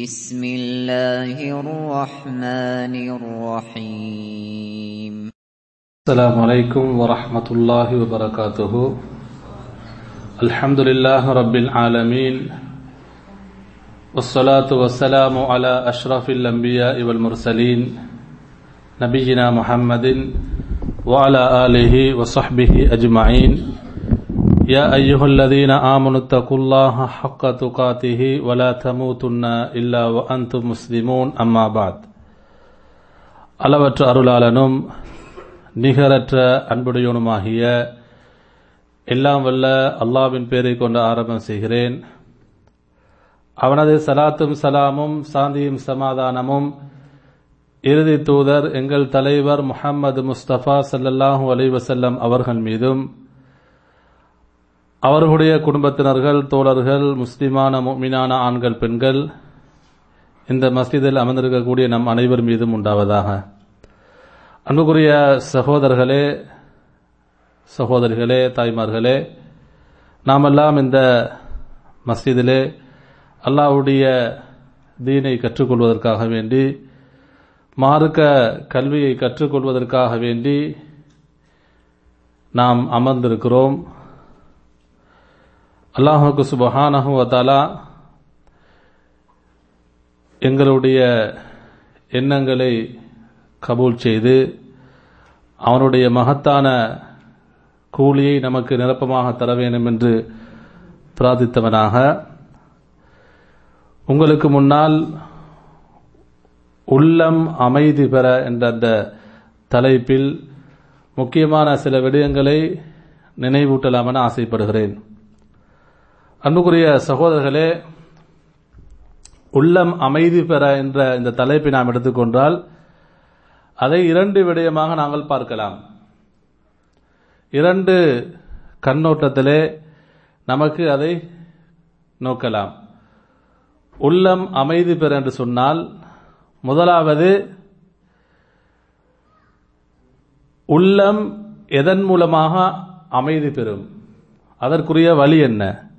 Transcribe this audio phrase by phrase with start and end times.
[0.00, 5.14] بسم الله الرحمن الرحيم.
[6.00, 8.72] السلام عليكم ورحمة الله وبركاته.
[10.42, 12.48] الحمد لله رب العالمين.
[14.16, 17.80] والصلاة والسلام على أشرف الأنبياء والمرسلين
[19.04, 20.06] نبينا محمد
[21.04, 23.52] وعلى آله وصحبه أجمعين.
[24.69, 29.43] يا أيها الذين آمنوا اتقوا الله حق تقاته ولا تموتن
[29.73, 31.97] إلا وأنتم مسلمون أما بعد
[33.59, 34.75] அளவற்ற அருளாளனும்
[35.75, 36.35] நிகரற்ற
[36.73, 37.61] அன்புடையவனுமாகிய
[39.07, 39.65] எல்லாம் வல்ல
[40.03, 41.95] அல்லாவின் பேரை கொண்டு ஆரம்பம் செய்கிறேன்
[43.57, 46.67] அவனது சலாத்தும் சலாமும் சாந்தியும் சமாதானமும்
[47.83, 53.03] இறுதி தூதர் எங்கள் தலைவர் முஹம்மது முஸ்தபா சல்லல்லாஹு அலைவசல்லம் அவர்கள் மீதும்
[55.02, 59.20] அவர்களுடைய குடும்பத்தினர்கள் தோழர்கள் முஸ்லிமான மீனான ஆண்கள் பெண்கள்
[60.48, 63.28] இந்த மஸ்ஜிதில் அமர்ந்திருக்கக்கூடிய நம் அனைவர் மீதும் உண்டாவதாக.
[64.66, 65.12] அன்புக்குரிய
[65.52, 66.24] சகோதரர்களே
[67.76, 69.16] சகோதரிகளே தாய்மார்களே
[70.26, 70.98] நாமெல்லாம் இந்த
[72.06, 72.60] மஸ்ஜிதிலே
[73.44, 74.04] அல்லாஹ்வுடைய
[75.04, 76.64] தீனை கற்றுக்கொள்வதற்காக வேண்டி
[77.74, 78.28] மார்க்க
[78.68, 80.56] கல்வியை கற்றுக்கொள்வதற்காக வேண்டி
[82.54, 83.78] நாம் அமர்ந்திருக்கிறோம்.
[85.94, 87.60] அல்லாஹுக்கு சுபஹானஹு வதாலா
[90.42, 90.98] எங்களுடைய
[92.18, 92.72] எண்ணங்களை
[93.62, 94.34] கபூல் செய்து
[95.60, 96.66] அவனுடைய மகத்தான
[97.90, 100.12] கூலியை நமக்கு நிரப்பமாக தர வேண்டும் என்று
[101.18, 101.96] பிரார்த்தித்தவனாக.
[104.06, 104.96] உங்களுக்கு முன்னால்
[106.84, 108.88] உள்ளம் அமைதி பெற என்ற அந்த
[109.68, 110.30] தலைப்பில்
[111.14, 112.58] முக்கியமான சில விடயங்களை
[113.38, 114.94] நினைவூட்டலாமென ஆசைப்படுகிறேன்.
[116.42, 117.82] அன்புக்குரிய சகோதரர்களே
[119.50, 122.56] உள்ளம் அமைதி பெற என்ற இந்த தலைப்பை நாம் எடுத்துக்கொண்டால்
[123.74, 125.76] அதை இரண்டு விடயமாக நாங்கள் பார்க்கலாம்.
[127.50, 127.96] இரண்டு
[128.86, 129.82] கண்ணோட்டத்திலே
[130.44, 131.10] நமக்கு அதை
[132.20, 132.72] நோக்கலாம்.
[133.98, 135.80] உள்ளம் அமைதி பெற என்று சொன்னால்
[136.60, 137.30] முதலாவது
[140.64, 141.22] உள்ளம்
[141.66, 142.74] எதன் மூலமாக
[143.08, 143.84] அமைதி பெறும்?
[144.58, 145.89] அதற்குரிய வழி என்ன?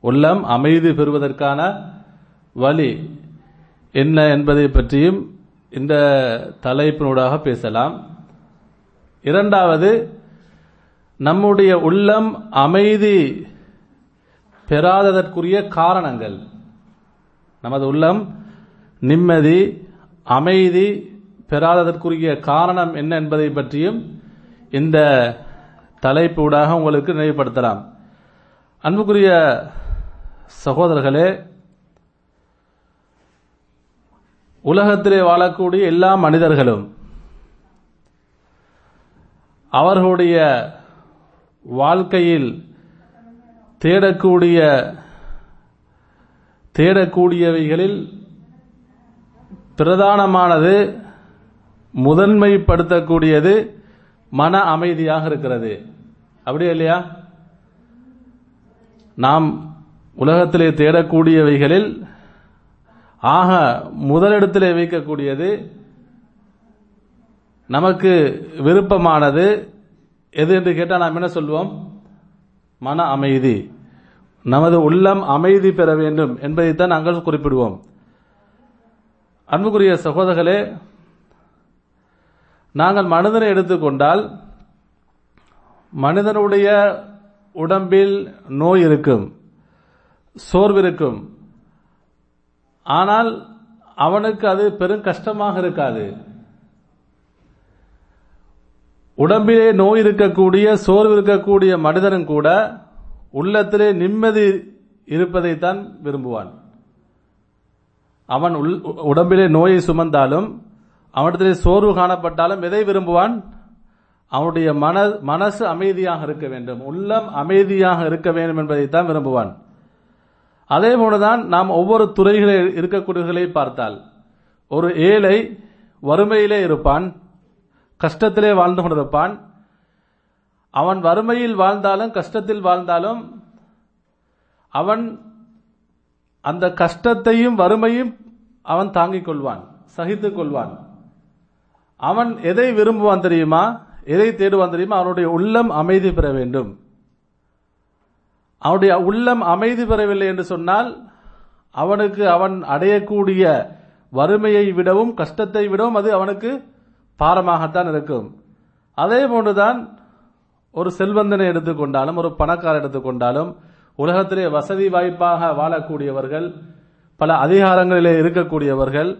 [0.00, 1.60] உள்ளம் அமைதி பெறுவதற்கான
[2.52, 3.20] வழி
[3.92, 5.38] என்ன என்பதை பற்றியும்
[5.70, 5.94] இந்த
[6.62, 8.06] தலைப்பினூடாக பேசலாம்.
[9.22, 10.20] இரண்டாவது
[11.16, 13.46] நம்முடைய உள்ளம் அமைதி
[14.68, 16.38] பெறாததற்குரிய காரணங்கள்.
[17.62, 18.20] நமது உள்ளம்
[19.00, 19.88] நிம்மதி
[20.22, 21.16] அமைதி
[21.48, 24.22] பெறாததற்குரிய காரணம் என்ன என்பதை பற்றியும்
[24.70, 24.98] இந்த
[26.02, 27.84] தலைப்பூடாக உங்களுக்கு நினைவுபடுத்தலாம்.
[28.80, 29.30] அன்புக்குரிய
[30.48, 31.26] சகோதரர்களே
[34.64, 36.84] உலகத்திலே வாழக்கூடிய எல்லா மனிதர்களும்
[39.72, 40.36] அவர்களுடைய
[41.62, 42.48] வாழ்க்கையில்
[43.82, 44.58] தேடக்கூடிய
[46.78, 47.98] தேடக்கூடியவைகளில்
[49.76, 50.74] பிரதானமானது
[51.94, 53.52] முதன்மைப்படுத்தக்கூடியது
[54.30, 55.72] மன அமைதியாக இருக்கிறது.
[56.44, 56.98] அப்படியே இல்லையா?
[59.14, 59.46] நாம்
[60.18, 62.08] உலகத்திலே தேடக்கூடியவைகளில்
[63.20, 65.70] ஆக முதலிடத்திலே வைக்கக்கூடியது
[67.66, 68.12] நமக்கு
[68.58, 69.72] விருப்பமானது.
[70.30, 71.70] எது என்று கேட்டால் நாம் என்ன சொல்வோம்?
[72.78, 73.72] மன அமைதி.
[74.42, 77.80] நமது உள்ளம் அமைதி பெற வேண்டும் என்பதைத்தான் நாங்கள் குறிப்பிடுவோம்.
[79.46, 80.78] அன்புக்குரிய சகோதரர்களே
[82.72, 84.30] நாங்கள் மனிதனை எடுத்துக்கொண்டால்
[85.90, 86.68] மனிதனுடைய
[87.52, 89.37] உடம்பில் நோய் இருக்கும்.
[90.34, 91.28] சோர்விருக்கும்.
[92.82, 93.46] ஆனால்
[93.94, 96.16] அவனுக்கு அது பெரும் கஷ்டமாக இருக்காது.
[99.14, 102.76] உடம்பிலே நோய் இருக்கக்கூடிய சோர்வு இருக்கக்கூடிய மனிதனும் கூட
[103.30, 104.46] உள்ளத்திலே நிம்மதி
[105.06, 106.50] இருப்பதைத்தான் விரும்புவான்.
[108.26, 110.58] அவன் உடம்பிலே நோயை சுமந்தாலும்
[111.14, 113.44] அவனிடத்திலே சோர்வு காணப்பட்டாலும் எதை விரும்புவான்?
[114.26, 116.84] அவனுடைய மன மனசு அமைதியாக இருக்க வேண்டும்.
[116.84, 119.56] உள்ளம் அமைதியாக இருக்க வேண்டும் என்பதைத்தான் விரும்புவான்.
[120.68, 123.96] அதே போலதான் நாம் ஒவ்வொரு துறைகளில் இருக்கக்கூடியவர்களை பார்த்தால்
[124.68, 125.36] ஒரு ஏழை
[126.02, 127.06] வறுமையிலே இருப்பான்
[128.00, 129.34] கஷ்டத்திலே வாழ்ந்து கொண்டிருப்பான்.
[130.70, 133.42] அவன் வறுமையில் வாழ்ந்தாலும் கஷ்டத்தில் வாழ்ந்தாலும்
[134.68, 135.04] அவன்
[136.40, 138.16] அந்த கஷ்டத்தையும் வறுமையும்
[138.62, 140.72] அவன் தாங்கிக் கொள்வான் சகித்துக் கொள்வான்.
[141.96, 143.62] அவன் எதை விரும்புவான் தெரியுமா?
[144.04, 144.96] எதை தேடுவான் தெரியுமா?
[144.96, 146.70] அவனுடைய உள்ளம் அமைதி பெற வேண்டும்.
[148.62, 150.88] அவனுடைய உள்ளம் அமைதி பெறவில்லை என்று சொன்னால்
[151.74, 153.44] அவனுக்கு அவன் அடையக்கூடிய
[154.12, 156.50] வறுமையை விடவும் கஷ்டத்தை விடவும் அது அவனுக்கு
[157.20, 158.26] பாரமாகத்தான் இருக்கும்.
[158.94, 159.78] அதே போன்றுதான்
[160.74, 163.50] ஒரு செல்வந்தனை எடுத்துக்கொண்டாலும் ஒரு பணக்காரர் எடுத்துக்கொண்டாலும்
[163.94, 166.46] உலகத்திலே வசதி வாய்ப்பாக வாழக்கூடியவர்கள்
[167.20, 169.10] பல அதிகாரங்களிலே இருக்கக்கூடியவர்கள்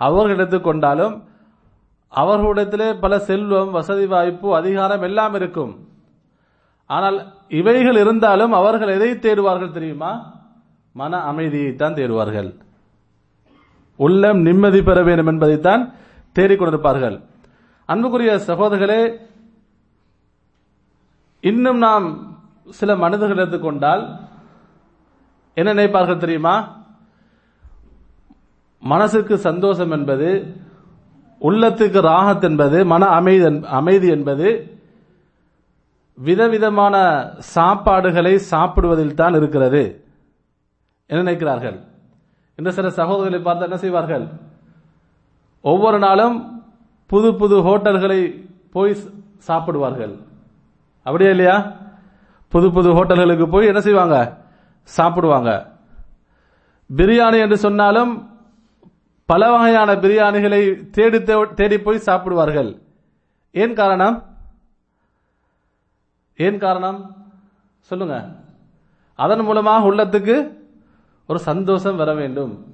[0.00, 1.14] அவர்கள் எடுத்துக்கொண்டாலும்
[2.12, 5.72] அவர்களிடத்திலே பல செல்வம் வசதி வாய்ப்பு அதிகாரம் எல்லாம் இருக்கும்.
[6.90, 10.32] ஆனால் இவைகள் இருந்தாலும் அவர்கள் எதை தேடுவார்கள் தெரியுமா?
[10.92, 12.60] மன அமைதியைத்தான் தேடுவார்கள்.
[13.96, 15.94] உள்ளம் நிம்மதி பெற வேண்டும் என்பதைத்தான்
[16.34, 17.22] தேடிக்கொண்டிருப்பார்கள்
[17.84, 19.20] அன்புக்குரிய சகோதரர்களே
[21.40, 22.36] இன்னும் நாம்
[22.70, 24.18] சில மனிதர்கள் எடுத்துக்கொண்டால்
[25.54, 26.84] என்ன நினைப்பார்கள் தெரியுமா?
[28.80, 30.54] மனசுக்கு சந்தோஷம் என்பது
[31.40, 34.75] உள்ளத்துக்கு ராகத் என்பது மன அமைதி அமைதி என்பது
[36.16, 36.96] விதவிதமான
[37.54, 40.04] சாப்பாடுகளை சாப்பிடுவதில் தான் இருக்கிறது.
[41.06, 41.80] என்ன நினைக்கிறார்கள்?
[42.56, 44.28] இன்னும் சில சகோதரர்களை பார்த்து என்ன செய்வார்கள்?
[45.60, 46.64] ஒவ்வொரு நாளும்
[47.06, 48.96] புது புது ஹோட்டல்களை போய்
[49.38, 50.14] சாப்பிடுவார்கள்.
[51.02, 51.72] அப்படியே இல்லையா?
[52.48, 54.16] புது புது ஹோட்டல்களுக்கு போய் என்ன செய்வாங்க?
[54.82, 55.50] சாப்பிடுவாங்க.
[56.96, 58.30] பிரியாணி என்று சொன்னாலும்
[59.24, 61.22] பல வகையான பிரியாணிகளை தேடி
[61.54, 62.82] தேடி போய் சாப்பிடுவார்கள்.
[63.50, 64.35] ஏன் காரணம்?
[66.36, 67.16] ஏன் காரணம்?
[67.80, 68.28] சொல்லுங்க.
[69.14, 70.52] அதன் மூலமாக உள்ளத்துக்கு
[71.26, 72.64] ஒரு சந்தோஷம் வர வேண்டும்.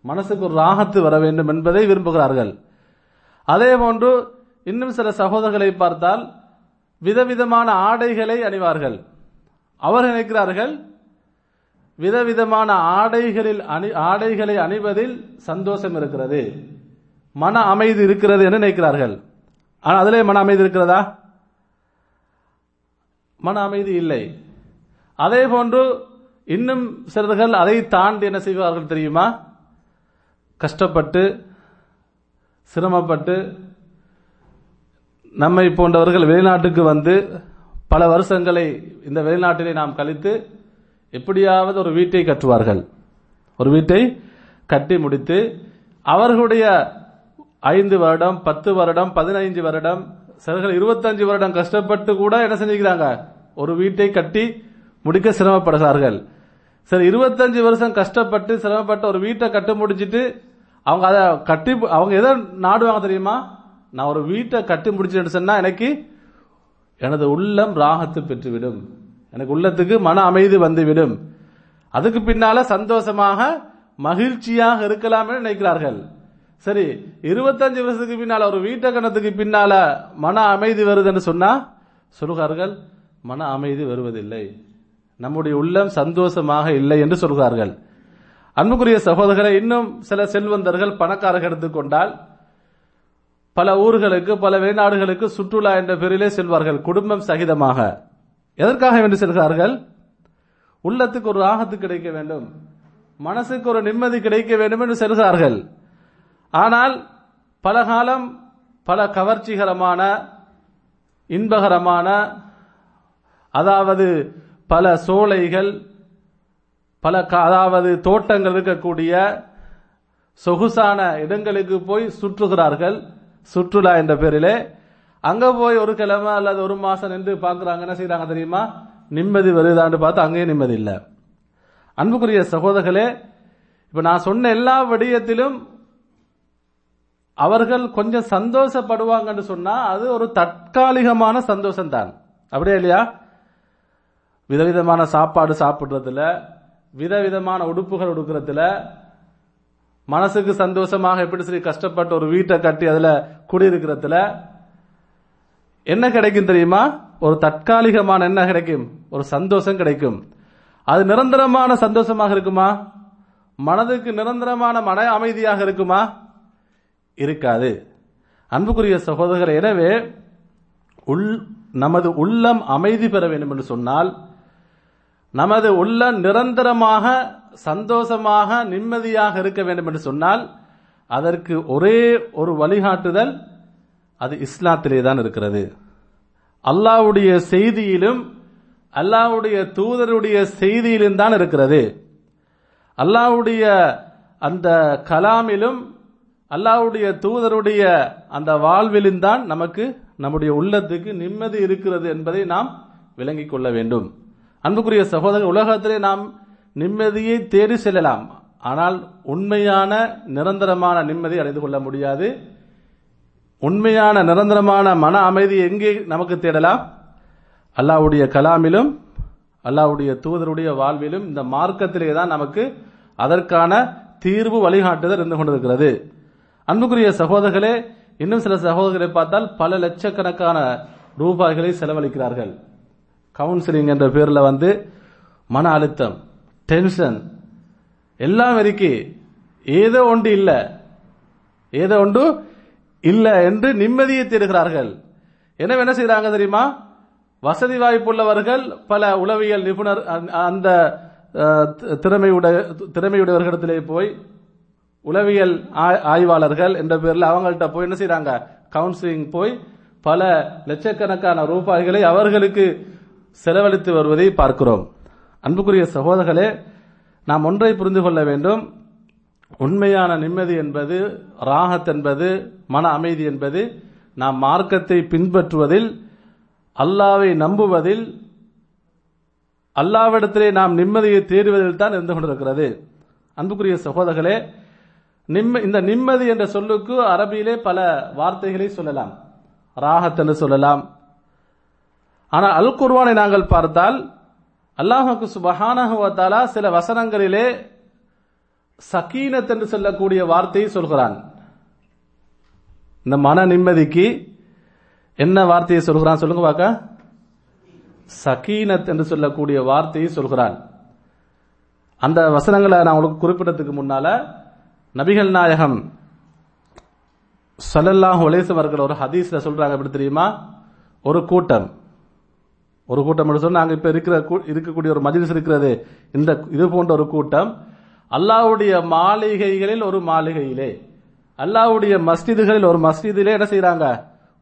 [0.00, 2.58] மனசுக்கு ஒரு ராகத்து வர வேண்டும் என்பதை விரும்புகிறார்கள்.
[3.44, 4.34] அதே போன்று
[4.64, 6.32] இன்னும் சில சகோதரர்களை பார்த்தால்
[6.98, 9.04] விதவிதமான ஆடைகளை அணிவார்கள்.
[9.76, 10.92] அவர் நினைக்கிறார்கள்
[11.94, 16.68] விதவிதமான ஆடைகளில் அணி ஆடைகளை அணிவதில் சந்தோஷம் இருக்கிறது.
[17.32, 19.20] மன அமைதி இருக்கிறது என்று நினைக்கிறார்கள்.
[19.80, 21.23] ஆனால் அதிலே மன அமைதி இருக்கிறதா?
[23.46, 24.22] மன அமைதி இல்லை.
[25.18, 25.82] அதே போன்று
[26.56, 29.26] இன்னும் சிலர்கள் அதை தாண்டி என்ன செய்வார்கள் தெரியுமா?
[30.60, 31.22] கஷ்டப்பட்டு
[32.72, 33.36] சிரமப்பட்டு
[35.42, 37.14] நம்மை போன்றவர்கள் வெளிநாட்டுக்கு வந்து
[37.92, 38.66] பல வருஷங்களை
[39.08, 40.32] இந்த வெளிநாட்டிலே நாம் கழித்து
[41.18, 42.82] எப்படியாவது ஒரு வீட்டை கட்டுவார்கள்.
[43.60, 44.00] ஒரு வீட்டை
[44.72, 45.38] கட்டி முடித்து
[46.14, 46.64] அவர்களுடைய
[47.74, 50.02] ஐந்து வருடம் பத்து வருடம் பதினைஞ்சு வருடம்
[50.44, 53.06] சிலர்கள் இருபத்தஞ்சு வருடம் கஷ்டப்பட்டு கூட என்ன செஞ்சுக்கிறாங்க?
[53.54, 54.44] ஒரு வீட்டை கட்டி
[55.02, 56.26] முடிக்க சிரமப்படுகிறார்கள்.
[56.82, 60.22] சரி இருபத்தஞ்சு வருஷம் கஷ்டப்பட்டு சிரமப்பட்டு ஒரு வீட்டை கட்டி முடிச்சிட்டு
[60.82, 62.30] அவங்க அதை கட்டி அவங்க எதை
[62.66, 63.36] நாடுவாங்க தெரியுமா?
[63.90, 65.88] நான் ஒரு வீட்டை கட்டி முடிச்சுட்டு சொன்னா எனக்கு
[66.98, 68.80] எனது உள்ளம் ராகத்து பெற்றுவிடும்.
[69.30, 71.14] எனக்கு உள்ளத்துக்கு மன அமைதி வந்துவிடும்.
[71.94, 73.40] அதுக்கு பின்னால சந்தோஷமாக
[73.96, 75.98] மகிழ்ச்சியாக இருக்கலாம் என்று நினைக்கிறார்கள்.
[76.56, 76.84] சரி
[77.22, 79.72] இருபத்தஞ்சு வருஷத்துக்கு பின்னால ஒரு வீட்டை கணத்துக்கு பின்னால
[80.14, 81.50] மன அமைதி வருதுன்னு சொன்னா
[82.08, 82.72] சொல்கிறார்கள்
[83.28, 84.44] மன அமைதி வருவதில்லை.
[85.16, 87.72] நம்முடைய உள்ளம் சந்தோஷமாக இல்லை என்று சொல்கிறார்கள்.
[88.52, 92.12] அன்புக்குரிய சகோதரர்களை இன்னும் சில செல்வந்தர்கள் பணக்காரர்கள் எடுத்துக்கொண்டால்
[93.52, 97.78] பல ஊர்களுக்கு பல வெளிநாடுகளுக்கு சுற்றுலா என்ற பெயரிலே செல்வார்கள் குடும்பம் சகிதமாக.
[98.58, 99.74] எதற்காக வேண்டி செல்கிறார்கள்?
[100.84, 102.46] உள்ளத்துக்கு ஒரு ராகத்து கிடைக்க வேண்டும்.
[103.20, 105.56] மனசுக்கு ஒரு நிம்மதி கிடைக்க வேண்டும் என்று செல்கிறார்கள்.
[106.50, 106.94] ஆனால்
[107.60, 108.26] பல காலம்
[108.88, 110.00] பல கவர்ச்சிகரமான
[111.30, 112.08] இன்பகரமான
[113.60, 114.06] அதாவது
[114.72, 115.70] பல சோலைகள்
[117.04, 117.16] பல
[117.46, 119.12] அதாவது தோட்டங்கள் இருக்கக்கூடிய
[120.42, 122.96] சொகுசான இடங்களுக்கு போய் சுற்றுகிறார்கள்.
[123.52, 124.54] சுற்றுலா என்ற பேரிலே.
[125.24, 128.62] அங்க போய் ஒரு கிழமை அல்லது ஒரு மாசம் நின்று பாக்குறாங்க என்ன செய்யறாங்க தெரியுமா?
[129.16, 130.96] நிம்மதி வருதான்னு பார்த்து அங்கேயும் நிம்மதி இல்லை.
[131.98, 133.06] அன்புக்குரிய சகோதரர்களே
[133.92, 135.56] இப்ப நான் சொன்ன எல்லா விடயத்திலும்
[137.38, 142.10] அவர்கள் கொஞ்சம் சந்தோஷப்படுவாங்கன்னு சொன்னா அது ஒரு தற்காலிகமான சந்தோஷம் தான்
[142.52, 143.00] அப்படியே இல்லையா?
[144.46, 146.42] விதவிதமான சாப்பாடு சாப்பிட்றதுல
[146.94, 148.62] விதவிதமான உடுப்புகள் உடுக்கிறதுல
[150.04, 153.08] மனசுக்கு சந்தோஷமாக எப்படி சரி கஷ்டப்பட்டு ஒரு வீட்டை கட்டி அதுல
[153.52, 154.16] குடியிருக்கிறதுல
[155.86, 156.82] என்ன கிடைக்கும் தெரியுமா?
[157.20, 158.84] ஒரு தற்காலிகமான என்ன கிடைக்கும்?
[159.10, 160.18] ஒரு சந்தோஷம் கிடைக்கும்.
[160.88, 162.68] அது நிரந்தரமான சந்தோஷமாக இருக்குமா?
[163.58, 166.00] மனதுக்கு நிரந்தரமான மன அமைதியாக இருக்குமா?
[167.18, 167.70] இருக்காது.
[168.52, 169.90] அன்புக்குரிய சகோதரர் எனவே
[171.04, 174.10] உள் நமது உள்ளம் அமைதி பெற வேண்டும் என்று சொன்னால்
[175.34, 177.06] நமது உள்ள நிரந்தரமாக
[177.68, 180.42] சந்தோஷமாக நிம்மதியாக இருக்க வேண்டும் என்று சொன்னால்
[181.10, 181.98] அதற்கு ஒரே
[182.40, 183.32] ஒரு வழிகாட்டுதல்
[184.20, 185.62] அது இஸ்லாத்திலே தான் இருக்கிறது.
[186.64, 188.20] அல்லாவுடைய செய்தியிலும்
[188.94, 191.82] அல்லாவுடைய தூதருடைய செய்தியிலும் தான் இருக்கிறது.
[192.98, 193.64] அல்லாவுடைய
[194.42, 194.68] அந்த
[195.10, 195.80] கலாமிலும்
[196.50, 197.82] அல்லாவுடைய தூதருடைய
[198.36, 199.84] அந்த வாழ்விலும் தான் நமக்கு
[200.24, 202.68] நம்முடைய உள்ளத்துக்கு நிம்மதி இருக்கிறது என்பதை நாம்
[203.16, 204.06] விளங்கிக் கொள்ள வேண்டும்.
[204.64, 206.22] அன்புக்குரிய சகோதரன் உலகத்திலே நாம்
[206.76, 208.24] நிம்மதியை தேடி செல்லலாம்.
[208.70, 208.96] ஆனால்
[209.32, 209.92] உண்மையான
[210.36, 212.26] நிரந்தரமான நிம்மதி அடைந்து கொள்ள முடியாது.
[213.62, 216.80] உண்மையான நிரந்தரமான மன அமைதி எங்கே நமக்கு தேடலாம்?
[217.76, 218.90] அல்லாஹ்வுடைய கலாமிலும்
[219.64, 222.62] அல்லாஹ்வுடைய தூதருடைய வாழ்விலும் இந்த மார்க்கத்திலே தான் நமக்கு
[223.18, 223.72] அதற்கான
[224.24, 225.90] தீர்வு வழிகாட்டுதல் இருந்து கொண்டிருக்கிறது.
[226.68, 227.74] அன்புக்குரிய சகோதரர்களே
[228.22, 230.58] இன்னும் சில சகோதரர்களை பார்த்தால் பல லட்சக்கணக்கான
[231.22, 232.52] ரூபாய்களை செலவழிக்கிறார்கள்.
[233.38, 234.92] கவுன்சிலிங் என்ற பேரில் வந்து
[235.46, 236.16] மன அழுத்தம்
[236.66, 237.18] டென்ஷன்
[238.16, 239.16] எல்லாம் இருக்கு.
[239.64, 240.58] ஏதோ ஒன்று இல்லை.
[241.70, 242.24] ஏதோ ஒன்று
[243.00, 244.90] இல்லை என்று நிம்மதியை தேடுகிறார்கள்.
[245.56, 246.62] எனவே என்ன செய்கிறாங்க தெரியுமா?
[247.40, 250.68] வசதி வாய்ப்புள்ளவர்கள் பல உளவியல் நிபுணர் அந்த- அந்த
[252.02, 252.56] திறமையுடைய
[252.94, 254.16] திறமையுடையவர்களிடத்திலே போய்
[255.00, 258.30] உளவியல் ஆய்- ஆய்வாளர்கள் என்ற பேரில் அவங்கள்ட்ட போய் என்ன செய்யறாங்க
[258.72, 259.58] கவுன்சிலிங் போய்
[260.00, 260.22] பல
[260.66, 262.64] லட்சக்கணக்கான ரூபாய்களை அவர்களுக்கு
[263.34, 264.88] செலவழித்து வருவதை பார்க்கிறோம்.
[265.40, 266.58] அன்புக்குரிய சகோதரர்களே
[267.26, 268.74] நாம் ஒன்றை புரிந்து கொள்ள வேண்டும்.
[269.58, 273.82] உண்மையான நிம்மதி என்பது ராகத் என்பது மன அமைதி என்பது
[274.14, 276.02] நாம் மார்க்கத்தை பின்பற்றுவதில்
[276.78, 278.20] அல்லாவை நம்புவதில்
[279.74, 282.88] அல்லாவிடத்திலே நாம் நிம்மதியை தேடுவதில் தான் இருந்து கொண்டிருக்கிறது.
[283.34, 284.48] அன்புக்குரிய சகோதரர்களே
[285.28, 289.12] நிம்ம இந்த நிம்மதி என்ற சொல்லுக்கு அரபியிலே பல வார்த்தைகளை சொல்லலாம்.
[289.76, 290.93] ராகத் என்று சொல்லலாம்.
[292.32, 293.98] ஆனால் அல் குர்வானை நாங்கள் பார்த்தால்
[294.78, 297.46] அல்லாஹுக்கு சுபஹானஹு சில வசனங்களிலே
[298.92, 301.16] சக்கீனத் என்று சொல்லக்கூடிய வார்த்தையை சொல்கிறான்.
[303.06, 304.06] இந்த மன நிம்மதிக்கு
[305.18, 306.64] என்ன வார்த்தையை சொல்கிறான் சொல்லுங்க பாக்க?
[308.24, 310.56] சகீனத் என்று சொல்லக்கூடிய வார்த்தையை சொல்கிறான்.
[312.02, 314.06] அந்த வசனங்களை நான் உங்களுக்கு குறிப்பிட்டதுக்கு முன்னால
[314.94, 315.76] நபிகள் நாயகம்
[317.72, 320.26] சல்லல்லாஹ் ஒலேசவர்கள் ஒரு ஹதீஸ்ல சொல்றாங்க எப்படி தெரியுமா?
[321.04, 321.66] ஒரு கூட்டம்.
[322.88, 325.70] ஒரு கூட்டம் என்று சொன்னால் நாங்கள் இப்போ இருக்கிற கூ- இருக்கக்கூடிய ஒரு மஜிலிஸ் இருக்கிறது
[326.12, 327.50] இந்த இது போன்ற ஒரு கூட்டம்
[328.10, 330.70] அல்லாஹ்வுடைய மாளிகைகளில் ஒரு மாளிகையிலே
[331.38, 333.86] அல்லாஹ்வுடைய மஸ்ஜிதுகளில் ஒரு மஸ்ஜிதிலே என்ன செய்கிறாங்க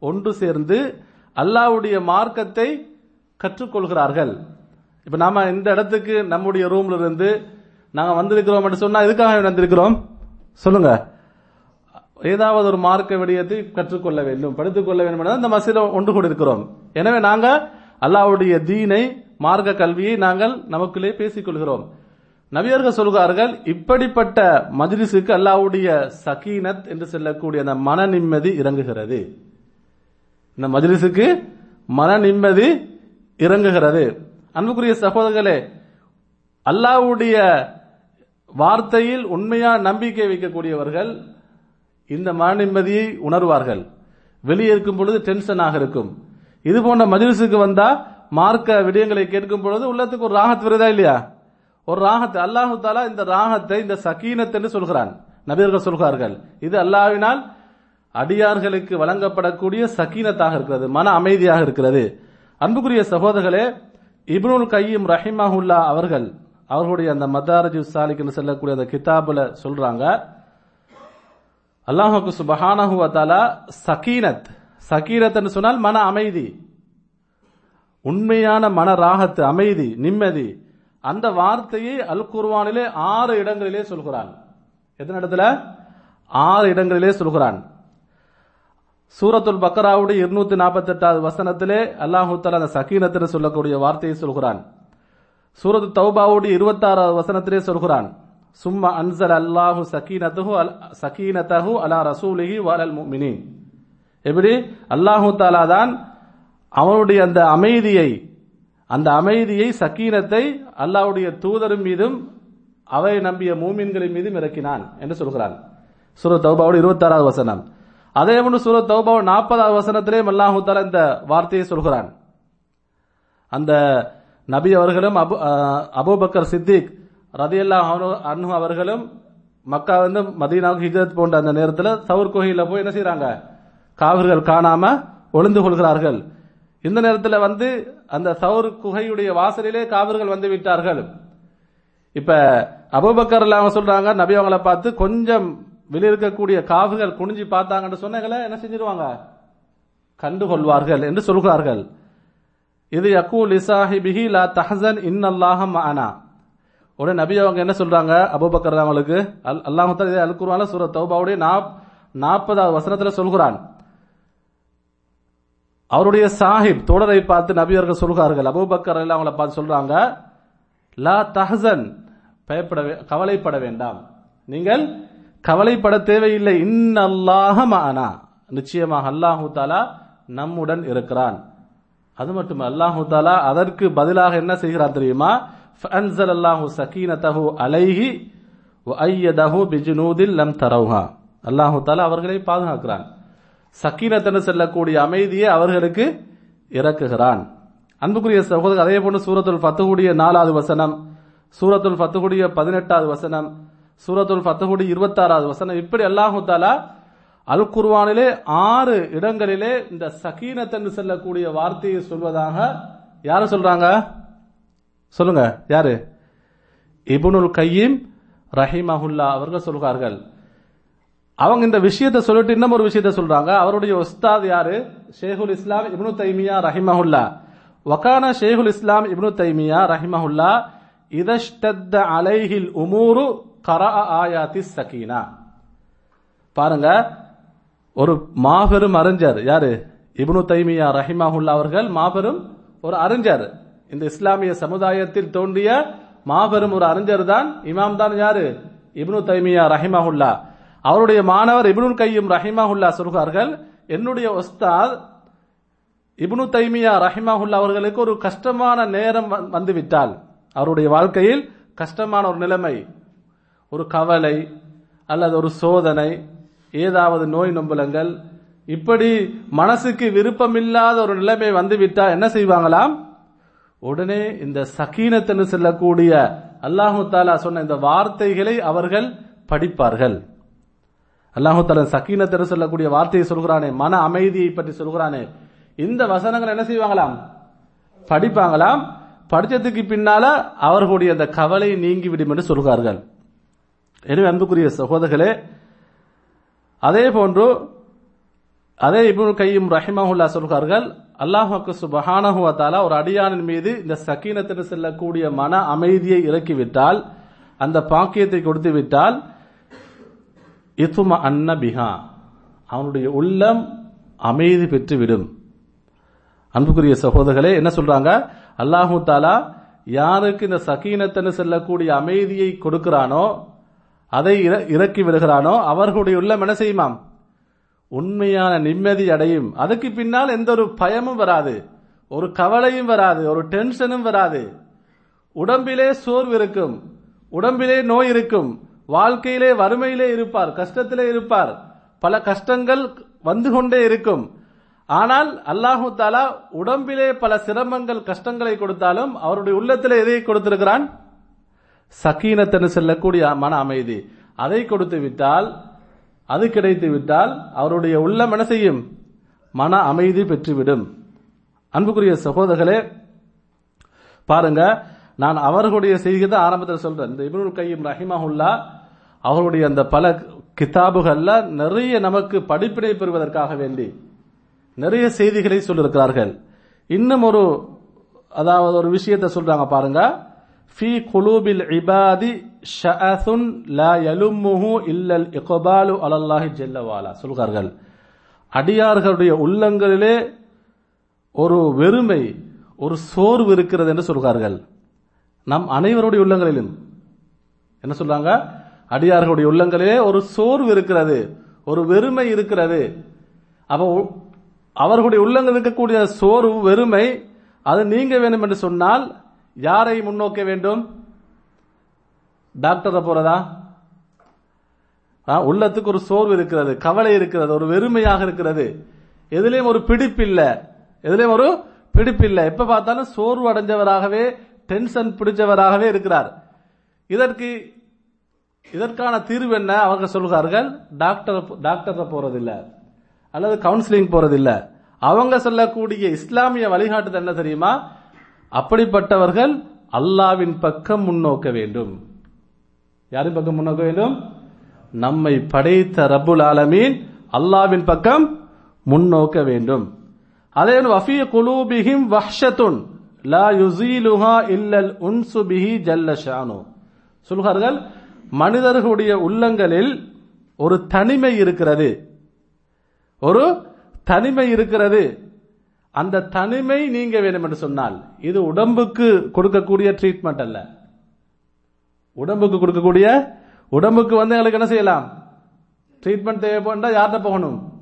[0.02, 0.78] ஒன்று சேர்ந்து
[1.36, 2.66] அல்லாவுடைய மார்க்கத்தை
[3.40, 4.32] கற்றுக்கொள்கிறார்கள்.
[5.06, 7.28] இப்ப நாம இந்த இடத்துக்கு நம்முடைய ரூம்ல இருந்து
[7.94, 9.94] நாங்க வந்திருக்கிறோம் என்று சொன்னா எதுக்காக வந்திருக்கிறோம்?
[10.62, 10.90] சொல்லுங்க.
[12.24, 16.62] ஏதாவது ஒரு மார்க்க விடயத்தை கற்றுக்கொள்ள வேண்டும் படித்துக் கொள்ள வேண்டும் என்றால் இந்த மசீல ஒன்று கூட இருக்கிறோம்.
[16.92, 17.46] எனவே நாங்க
[18.02, 21.90] அல்லாவுடைய தீனை மார்க்க கல்வியை நாங்கள் நமக்குள்ளே பேசிக் கொள்கிறோம்.
[22.52, 29.36] நவியர்கள் சொல்கிறார்கள் இப்படிப்பட்ட மஜ்லிஸுக்கு அல்லாவுடைய சகீனத் என்று சொல்லக்கூடிய அந்த மன நிம்மதி இறங்குகிறது.
[30.56, 31.48] இந்த மஜ்லிஸுக்கு
[31.86, 32.68] மன நிம்மதி
[33.38, 34.16] இறங்குகிறது.
[34.52, 35.68] அன்புக்குரிய சகோதரர்களே
[36.70, 37.66] அல்லாஹ்வுடைய
[38.58, 41.22] வார்த்தையில் உண்மையா நம்பிக்கை வைக்கக்கூடியவர்கள்
[42.06, 43.86] இந்த மன நிம்மதியை உணர்வார்கள்.
[44.40, 46.31] வெளியே இருக்கும் பொழுது டென்ஷனாக இருக்கும்.
[46.68, 47.88] இது போன்ற மஜ்லிஸுக்கு வந்தா
[48.38, 51.16] மார்க்க விடயங்களை கேட்கும் பொழுது உள்ளத்துக்கு ஒரு ராகத் வருதா இல்லையா?
[51.88, 55.10] ஒரு ராகத் அல்லாஹு தாலா இந்த ராகத்தை இந்த சகீனத் என்று சொல்கிறான்.
[55.50, 56.34] நபியர்கள் சொல்கிறார்கள்.
[56.66, 57.40] இது அல்லாவினால்
[58.14, 62.04] அடியார்களுக்கு வழங்கப்படக்கூடிய சகீனத்தாக இருக்கிறது மன அமைதியாக இருக்கிறது.
[62.60, 63.64] அன்புக்குரிய சகோதரர்களே
[64.28, 66.26] இப்னுல் கையும் ரஹிமஹுல்லா அவர்கள்
[66.74, 70.04] அவர்களுடைய அந்த மதாரஜி சாலிக் என்று அந்த கிதாபுல சொல்றாங்க
[71.88, 73.40] அல்லாஹுக்கு சுபஹானஹு தாலா
[73.86, 74.48] சகீனத்.
[74.90, 76.66] சகீனத் சொன்னால் மன அமைதி.
[78.00, 80.66] உண்மையான மன ராகத்து அமைதி நிம்மதி.
[81.00, 84.34] அந்த வார்த்தையை அல் குர்வானிலே ஆறு இடங்களிலே சொல்கிறான்.
[84.96, 85.62] எத்தனை இடத்துல?
[86.26, 87.70] ஆறு இடங்களிலே சொல்கிறான்.
[89.20, 94.66] சூரத்துல் பக்கராவுடைய இருநூத்தி நாற்பத்தி எட்டாவது வசனத்திலே அல்லாஹு அந்த சகீனத்தின்னு சொல்லக்கூடிய வார்த்தையை சொல்கிறான்.
[95.64, 98.16] சூரத்து தௌபாவுடைய இருபத்தாறாவது வசனத்திலே சொல்கிறான்.
[98.50, 103.61] சும்மா அன்சல் அல்லாஹு சகீனத்துஹு அல்- சகீனத்தஹு அலா ரசூலிஹி வலல் முஃமினீன்
[104.24, 104.52] எப்படி?
[104.88, 105.90] அல்லாஹு தாலா தான்
[106.72, 108.08] அவனுடைய அந்த அமைதியை
[108.90, 110.42] அந்த அமைதியை சக்கீனத்தை
[110.78, 112.16] அல்லாவுடைய தூதரும் மீதும்
[112.90, 115.54] அவை நம்பிய மூமின்களின் மீதும் இறக்கினான் என்று சொல்கிறான்.
[116.24, 117.60] சூரத் தௌபாவோட இருபத்தாறாவது வசனம்.
[118.16, 122.08] அதே போன்று சூரத் தௌபாவு நாற்பதாவது வசனத்திலே அல்லாஹு தாலா இந்த வார்த்தையை சொல்கிறான்.
[123.52, 123.72] அந்த
[124.48, 126.88] நபி அவர்களும் அபு அஹ், சித்திக்
[127.34, 127.78] ரதியல்லா
[128.30, 129.02] அன்ஹு அவர்களும்
[129.66, 133.26] மக்கா வந்து மதீனாவுக்கு ஹிஜரத் போன்ற அந்த நேரத்தில் சவுர் கோயில போய் என்ன செய்யறாங்க
[133.98, 134.84] காவிர்கள் காணாம
[135.38, 136.18] ஒளிந்து கொள்கிறார்கள்.
[136.88, 137.66] இந்த நேரத்தில் வந்து
[138.16, 141.02] அந்த சவுர் குகையுடைய வாசலிலே காவிர்கள் வந்து விட்டார்கள்.
[142.12, 142.30] இப்ப
[142.98, 145.46] அபூபக்கர் அவங்க சொல்றாங்க நபி அவங்கள பார்த்து கொஞ்சம்
[145.94, 149.04] வெளியிருக்கக்கூடிய காவுகள் குனிஞ்சு பார்த்தாங்கன்னு சொன்னாங்களே என்ன செஞ்சிருவாங்க?
[150.22, 151.82] கண்டுகொள்வார்கள் என்று சொல்கிறார்கள்.
[152.92, 156.06] இது யக்கூல் இசாஹிபிஹி லா தஹசன் இன்னல்லாஹ ஆனா
[156.98, 159.18] உடனே நபி அவங்க என்ன சொல்றாங்க அபூபக்கர் அவங்களுக்கு?
[159.48, 161.36] அல் அல்லாஹ் இதை அல் சூரத் தௌபாவுடைய
[162.24, 163.56] நாற்பதாவது வசனத்துல சொல்கிறான்.
[165.94, 168.50] அவருடைய சாஹிப் தோழரை பார்த்து நபி அவர்கள் சொல்கிறார்கள்.
[168.52, 169.94] அபூபக்கர் எல்லாம் அவங்கள பார்த்து சொல்றாங்க
[171.04, 171.84] லா தஹசன்
[172.48, 172.80] பயப்பட
[173.10, 173.98] கவலைப்பட வேண்டாம்.
[174.52, 174.82] நீங்கள்
[175.48, 176.54] கவலைப்பட தேவையில்லை.
[176.66, 178.08] இன்னல்லாக மானா.
[178.58, 179.80] நிச்சயமாக அல்லாஹு தாலா
[180.38, 181.36] நம்முடன் இருக்கிறான்.
[182.18, 185.30] அது மட்டும் அல்லாஹு தாலா அதற்கு பதிலாக என்ன செய்கிறார் தெரியுமா?
[185.80, 188.08] ஃபன்சல் அல்லாஹு சகீனதஹு அலைஹி
[189.06, 191.02] ஐயதஹு பிஜுனூதில் லம் தரவுஹா
[191.50, 193.04] அல்லாஹு தாலா அவர்களை பாதுகாக்கிறான்.
[193.78, 196.04] சக்கீனத்தன்னு செல்லக்கூடிய அமைதியை அவர்களுக்கு
[196.70, 197.40] இறக்குகிறான்.
[198.02, 200.94] அன்புக்குரிய சகோதரர் அதே போன்று சூரத்துல் ஃபத்துடைய நாலாவது வசனம்
[201.60, 203.48] சூரத்துல் ஃபத்துடைய பதினெட்டாவது வசனம்
[204.08, 206.72] சூரத்துல் ஃபத்துடைய இருபத்தாறாவது வசனம் இப்படி அல்லாஹு தாலா
[207.48, 212.56] அல் குர்வானிலே ஆறு இடங்களிலே இந்த சக்கீனத் செல்லக்கூடிய வார்த்தையை சொல்வதாக
[213.22, 213.86] யாரு சொல்றாங்க?
[215.16, 215.94] சொல்லுங்க யாரு?
[217.06, 217.96] இபுனுல் கையீம்
[218.52, 220.16] ரஹிமஹுல்லா அவர்கள் சொல்கிறார்கள்
[221.34, 223.50] அவங்க இந்த விஷயத்தை சொல்லிட்டு இன்னும் ஒரு விஷயத்த சொல்றாங்க.
[223.56, 224.86] அவருடைய உஸ்தாத் யாரு?
[225.20, 227.36] ஷேகுல் இஸ்லாம் இப்னு தைமியா ரஹிமஹுல்லா.
[227.86, 230.50] வக்கான ஷேகுல் இஸ்லாம் இப்னு தைமியா ரஹிமஹுல்லா
[231.10, 233.24] இதஷ்டத்த அலைஹில் உமூரு
[233.68, 235.20] கரா ஆயாத்தி சகீனா.
[236.52, 237.10] பாருங்க
[237.94, 239.72] ஒரு மாபெரும் அறிஞர் யாரு?
[240.16, 243.44] இப்னு தைமியா ரஹிமஹுல்லா அவர்கள் மாபெரும் ஒரு அறிஞர்.
[243.90, 248.46] இந்த இஸ்லாமிய சமுதாயத்தில் தோன்றிய மாபெரும் ஒரு அறிஞர் தான் இமாம் தான் யாரு?
[248.94, 250.30] இப்னு தைமியா ரஹிமஹுல்லா.
[250.84, 253.50] அவருடைய மாணவர் இபுனுல் கையும் ரஹிமாஹுல்லா சொல்கிறார்கள்
[253.86, 254.94] என்னுடைய ஒஸ்தாத்
[256.18, 260.12] இபுனு தைமியா ரஹிமாஹுல்லா அவர்களுக்கு ஒரு கஷ்டமான நேரம் வந்துவிட்டால்
[260.56, 261.42] அவருடைய வாழ்க்கையில்
[261.74, 262.74] கஷ்டமான ஒரு நிலைமை
[263.72, 264.36] ஒரு கவலை
[265.08, 266.10] அல்லது ஒரு சோதனை
[266.84, 268.10] ஏதாவது நோய் நொம்பலங்கள்
[268.68, 269.08] இப்படி
[269.60, 272.92] மனசுக்கு விருப்பமில்லாத ஒரு நிலைமை வந்துவிட்டா என்ன செய்வாங்களாம்?
[273.82, 276.12] உடனே இந்த சக்கீனத்தன்னு செல்லக்கூடிய
[276.66, 279.08] அல்லாஹு தாலா சொன்ன இந்த வார்த்தைகளை அவர்கள்
[279.52, 280.16] படிப்பார்கள்.
[281.36, 285.22] அல்லாஹு தாலா சக்கீனத்தன்னு சொல்லக்கூடிய வார்த்தையை சொல்கிறானே மன அமைதியை பற்றி சொல்கிறானே.
[285.78, 287.14] இந்த வசனங்கள் என்ன செய்வாங்களாம்?
[288.10, 288.82] படிப்பாங்களாம்.
[289.32, 290.24] படித்ததுக்கு பின்னால
[290.68, 292.98] அவர்களுடைய அந்த கவலை நீங்கிவிடும் என்று சொல்கிறார்கள்.
[294.04, 295.30] எனவே அன்புக்குரிய சகோதரர்களே
[296.82, 297.46] அதே போன்று
[298.80, 300.86] அதே இபுல் கையும் ரஹிமஹுல்லா சொல்கிறார்கள்
[301.24, 302.40] அல்லாஹுக்கு சுபஹானஹு
[302.86, 306.98] ஒரு அடியானின் மீது இந்த சக்கீனத்திற்கு செல்லக்கூடிய மன அமைதியை இறக்கிவிட்டால்
[307.60, 309.16] அந்த பாக்கியத்தை கொடுத்து விட்டால்
[310.74, 311.98] இத்தும அன்ன பிஹா.
[312.66, 315.28] அவனுடைய உள்ளம் அமைதி பெற்றுவிடும்.
[316.50, 318.30] அன்புக்குரிய சகோதரர்களே என்ன சொல்றாங்க?
[318.58, 319.54] அல்லாஹு தாலா
[319.84, 323.44] யாருக்கு இந்த சகீனத்தன்னு செல்லக்கூடிய அமைதியை கொடுக்கிறானோ
[324.06, 327.00] அதை இற- இறக்கி விடுகிறானோ அவர்களுடைய உள்ளம் என்ன செய்யுமாம்?
[327.88, 329.54] உண்மையான நிம்மதி அடையும்.
[329.54, 331.64] அதுக்கு பின்னால் எந்த ஒரு பயமும் வராது.
[332.08, 333.28] ஒரு கவலையும் வராது.
[333.28, 334.52] ஒரு டென்ஷனும் வராது.
[335.32, 336.82] உடம்பிலே சோர்வு இருக்கும்.
[337.30, 338.68] உடம்பிலே நோய் இருக்கும்.
[338.86, 341.52] வாழ்க்கையிலே வறுமையிலே இருப்பார் கஷ்டத்திலே இருப்பார்.
[341.98, 342.82] பல கஷ்டங்கள்
[343.22, 344.24] வந்து கொண்டே இருக்கும்.
[344.88, 346.22] ஆனால் அல்லாஹு தாலா
[346.60, 350.84] உடம்பிலே பல சிரமங்கள் கஷ்டங்களை கொடுத்தாலும் அவருடைய உள்ளத்திலே எதை கொடுத்திருக்கிறான்?
[352.04, 353.98] சக்கீனத்தனு செல்லக்கூடிய மன அமைதி.
[354.44, 355.48] அதை கொடுத்து விட்டால்
[356.28, 358.80] அது கிடைத்து விட்டால் அவருடைய உள்ளம் என்ன செய்யும்?
[359.54, 360.84] மன அமைதி பெற்றுவிடும்.
[361.74, 362.78] அன்புக்குரிய சகோதரர்களே
[364.28, 364.62] பாருங்க
[365.22, 367.10] நான் அவர்களுடைய செய்தியை ஆரம்பத்தில் சொல்றேன்.
[367.12, 368.50] இந்த இப்னுல் கையும் ரஹிமஹுல்லா
[369.24, 370.04] அவருடைய அந்த பல
[370.60, 373.86] கிதாபுகள்ல நிறைய நமக்கு படிப்பினை பெறுவதற்காக வேண்டி
[374.78, 376.32] நிறைய செய்திகளை சொல்லியிருக்கிறார்கள்.
[376.90, 377.42] இன்னும் ஒரு
[378.32, 380.00] அதாவது ஒரு விஷயத்தை சொல்றாங்க பாருங்க.
[380.78, 382.30] ஃபி குலூபில் இபாதி
[382.82, 383.46] ஷஅசுன்
[383.80, 387.68] லா யலும்முஹு இல்லல் இக்பாலு அலல்லாஹி ஜல்லவாலா சொல்கிறார்கள்.
[388.52, 390.14] அடியார்களுடைய உள்ளங்களிலே
[391.34, 392.22] ஒரு வெறுமை
[392.76, 394.56] ஒரு சோர்வு இருக்கிறது என்று சொல்கிறார்கள்.
[395.42, 396.78] நம் அனைவருடைய உள்ளங்களிலும்.
[397.80, 398.48] என்ன சொல்றாங்க?
[398.88, 403.04] அடியார்களுடைய உள்ளங்களிலே ஒரு சோர்வு இருக்கிறது ஒரு வெறுமை இருக்கிறது.
[403.66, 404.08] அப்போ
[404.72, 407.30] அவர்களுடைய உள்ளங்கள் இருக்கக்கூடிய சோர்வு வெறுமை
[407.62, 409.16] அது நீங்க வேண்டும் என்று சொன்னால்
[409.54, 411.04] யாரை முன்னோக்க வேண்டும்?
[412.62, 413.46] டாக்டரை போறதா?
[415.26, 418.86] உள்ளத்துக்கு ஒரு சோர்வு இருக்கிறது கவலை இருக்கிறது ஒரு வெறுமையாக இருக்கிறது.
[419.30, 420.50] எதுலேயும் ஒரு பிடிப்பு இல்லை.
[421.02, 421.58] எதுலேயும் ஒரு
[421.92, 422.44] பிடிப்பு இல்லை.
[422.44, 424.36] எப்ப பார்த்தாலும் சோர்வு அடைஞ்சவராகவே
[424.72, 426.42] டென்ஷன் பிடிச்சவராகவே இருக்கிறார்.
[427.06, 427.72] இதற்கு
[428.72, 429.72] இதற்கான தீர்வு என்ன?
[429.74, 432.72] அவர்கள் சொல்கிறார்கள் டாக்டர் டாக்டர் போறதில்லை.
[433.30, 434.70] அல்லது கவுன்சிலிங் போறதில்லை.
[434.98, 437.92] அவங்க சொல்லக்கூடிய இஸ்லாமிய வழிகாட்டுதல் என்ன தெரியுமா?
[438.52, 439.52] அப்படிப்பட்டவர்கள்
[439.92, 442.06] அல்லாவின் பக்கம் முன்னோக்க வேண்டும்.
[443.10, 444.32] யாரின் பக்கம் முன்னோக்க வேண்டும்?
[444.92, 448.48] நம்மை படைத்த ரபுல் ஆலமீன் அல்லாவின் பக்கம்
[448.86, 449.98] முன்னோக்க வேண்டும்.
[450.50, 452.91] அதே வஃபிய குலூபிஹிம் வஹ்ஷத்துன்.
[453.22, 456.64] லா யுசீலுஹா இல்லல் உன்சு பிஹி ஜல்ல ஷானு
[457.20, 457.80] சொல்கிறார்கள்
[458.30, 460.14] மனிதர்களுடைய உள்ளங்களில்
[460.56, 462.18] ஒரு தனிமை இருக்கிறது.
[463.18, 463.66] ஒரு
[464.04, 465.30] தனிமை இருக்கிறது.
[465.90, 470.68] அந்த தனிமை நீங்க வேண்டும் என்று சொன்னால் இது உடம்புக்கு கொடுக்கக்கூடிய ட்ரீட்மெண்ட் அல்ல.
[472.12, 473.28] உடம்புக்கு கொடுக்கக்கூடிய
[473.68, 475.06] உடம்புக்கு வந்து எங்களுக்கு என்ன செய்யலாம்?
[476.02, 477.72] ட்ரீட்மெண்ட் தேவைப்பட்டா யார்கிட்ட போகணும்?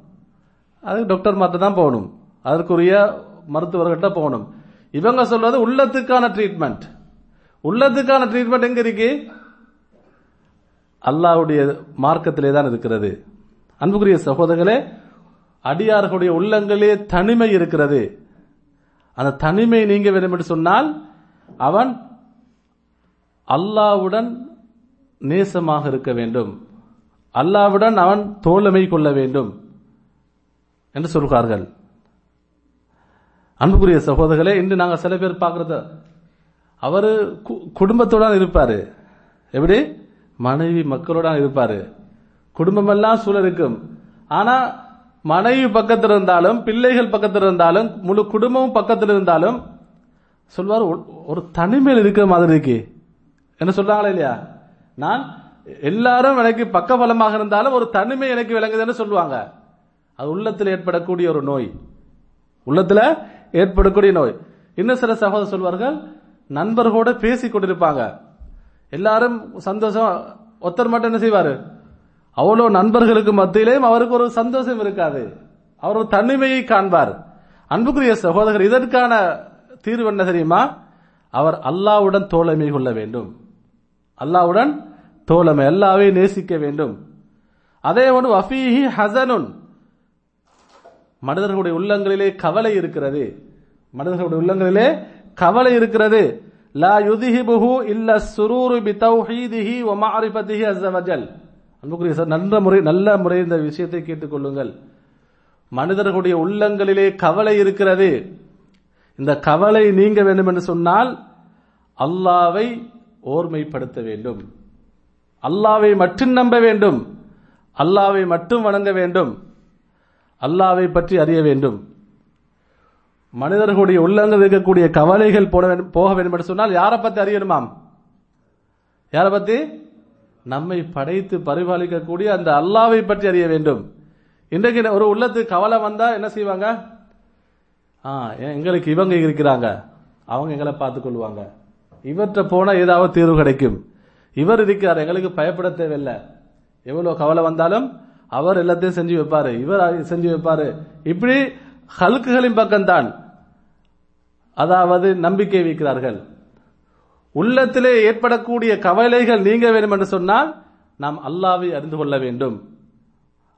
[0.81, 2.21] அது டாக்டர் மாட்ட தான் போகணும்.
[2.43, 3.23] அதற்குரிய
[3.55, 4.55] மருத்துவர்கிட்ட போகணும்.
[4.91, 6.85] இவங்க சொல்றது உள்ளத்துக்கான ட்ரீட்மெண்ட்
[7.65, 9.11] உள்ளத்துக்கான ட்ரீட்மெண்ட் எங்க இருக்கு?
[11.05, 11.61] அல்லாஹ்வுடைய
[12.05, 13.11] மார்க்கத்திலே தான் இருக்கிறது.
[13.81, 14.77] அன்புக்குரிய சகோதரர்களே
[15.65, 18.01] அடியார்களுடைய உள்ளங்களே தனிமை இருக்கிறது.
[19.19, 20.89] அந்த தனிமை நீங்க வேண்டும் என்று சொன்னால்
[21.57, 21.91] அவன்
[23.49, 24.29] அல்லாவுடன்
[25.21, 26.53] நேசமாக இருக்க வேண்டும்.
[27.35, 29.51] அல்லாவுடன் அவன் தோழமை கொள்ள வேண்டும்
[30.93, 31.65] என்று சொல்கிறார்கள்.
[33.61, 35.85] அன்புக்குரிய சகோதரர்களே இன்று நாங்கள் சில பேர் பார்க்கறது
[36.77, 38.93] அவர் கு- குடும்பத்துடன் இருப்பாரு.
[39.51, 39.93] எப்படி?
[40.37, 41.93] மனைவி மக்களுடன் இருப்பாரு.
[42.59, 43.99] குடும்பமெல்லாம் சூழல் இருக்கும்.
[44.29, 44.75] ஆனா
[45.23, 49.63] மனைவி பக்கத்தில் இருந்தாலும் பிள்ளைகள் பக்கத்தில் இருந்தாலும் முழு குடும்பமும் பக்கத்தில் இருந்தாலும்
[50.47, 52.93] சொல்வார் "ஒரு- ஒரு தனிமையில் இருக்கிற மாதிரி இருக்கு.
[53.59, 54.47] என்ன சொல்றாங்களா இல்லையா?
[54.95, 55.43] நான்
[55.83, 59.53] எல்லாரும் எனக்கு பக்கபலமாக இருந்தாலும் ஒரு தனிமை எனக்கு விளங்குதுன்னு சொல்லுவாங்க.
[60.15, 61.73] அது உள்ளத்தில் ஏற்படக்கூடிய ஒரு நோய்.
[62.67, 64.37] உள்ளத்துல ஏற்படக்கூடிய நோய்.
[64.75, 65.97] இன்னும் சில சகோதரர் சொல்வார்கள்
[66.49, 68.21] நண்பர்களோட பேசி கொண்டிருப்பாங்க.
[68.91, 71.79] எல்லாரும் சந்தோஷம் ஒருத்தர் மட்டும் என்ன செய்வாரு?
[72.37, 75.37] அவ்வளோ நண்பர்களுக்கு மத்தியிலேயும் அவருக்கு ஒரு சந்தோஷம் இருக்காது.
[75.77, 77.25] அவர் ஒரு தனிமையை காண்பார்.
[77.67, 79.41] அன்புக்குரிய சகோதரர் இதற்கான
[79.81, 80.77] தீர்வு என்ன தெரியுமா?
[81.31, 83.37] அவர் அல்லாவுடன் தோழமை கொள்ள வேண்டும்.
[84.25, 84.87] அல்லாவுடன்
[85.25, 87.07] தோழமை அல்லாவை நேசிக்க வேண்டும்.
[87.81, 89.60] அதே ஒன்று வஃபீஹி ஹசனுன்
[91.21, 93.43] மனிதர்களுடைய உள்ளங்களிலே கவலை இருக்கிறது.
[93.91, 94.87] மனிதர்களுடைய உள்ளங்களிலே
[95.35, 96.43] கவலை இருக்கிறது.
[96.73, 101.27] லா யுதிஹிபுஹு இல்ல சுரூரு பிதௌஹீதிஹி வ மஅரிஃபதிஹி அஸ்ஸ வஜல்.
[101.81, 104.73] அன்புக்குரிய சார் நல்ல முறை நல்ல முறை இந்த விஷயத்தை கேட்டுக்கொள்ளுங்கள்
[105.69, 108.39] மனிதர்களுடைய உள்ளங்களிலே கவலை இருக்கிறது.
[109.17, 111.11] இந்த கவலை நீங்க வேண்டும் என்று சொன்னால்
[111.99, 112.67] அல்லாவை
[113.25, 114.41] ஓர்மைப்படுத்த வேண்டும்.
[115.43, 116.99] அல்லாவை மட்டும் நம்ப வேண்டும்.
[117.79, 119.50] அல்லாவை மட்டும் வணங்க வேண்டும்.
[120.41, 121.95] அல்லாவை பற்றி அறிய வேண்டும்.
[123.31, 127.73] மனிதர்களுடைய உள்ளங்கள் இருக்கக்கூடிய கவலைகள் வேண்டும்- போக வேண்டும் என்று சொன்னால் யாரை பத்தி அறியணுமாம்?
[129.11, 129.89] யாரை பத்தி?
[130.43, 133.95] நம்மை படைத்து பரிபாலிக்கக்கூடிய அந்த அல்லாவை பற்றி அறிய வேண்டும்.
[134.49, 136.85] இன்றைக்கு ஒரு உள்ளத்துக்கு கவலை வந்தா என்ன செய்வாங்க?
[138.05, 139.85] ஆ எங்களுக்கு இவங்க இருக்கிறாங்க.
[140.27, 141.49] அவங்க எங்களை பார்த்துக் கொள்வாங்க.
[142.03, 143.85] இவற்றை போனால் ஏதாவது தீர்வு கிடைக்கும்.
[144.35, 144.99] இவர் இருக்கிறார்.
[144.99, 146.15] எங்களுக்கு பயப்பட தேவையில்லை.
[146.83, 148.01] எவ்வளவு கவலை வந்தாலும்
[148.37, 150.67] அவர் எல்லாத்தையும் செஞ்சு வைப்பாரு இவர் செஞ்சு வைப்பாரு.
[151.13, 151.37] இப்படி
[152.01, 153.09] ஹல்குகளின் பக்கம்தான்.
[154.55, 156.19] அதாவது நம்பிக்கை வைக்கிறார்கள்.
[157.35, 160.49] உள்ளத்திலே ஏற்படக்கூடிய கவலைகள் நீங்க வேண்டும் என்று சொன்னால்
[160.97, 162.57] நாம் அல்லாவை அறிந்து கொள்ள வேண்டும்.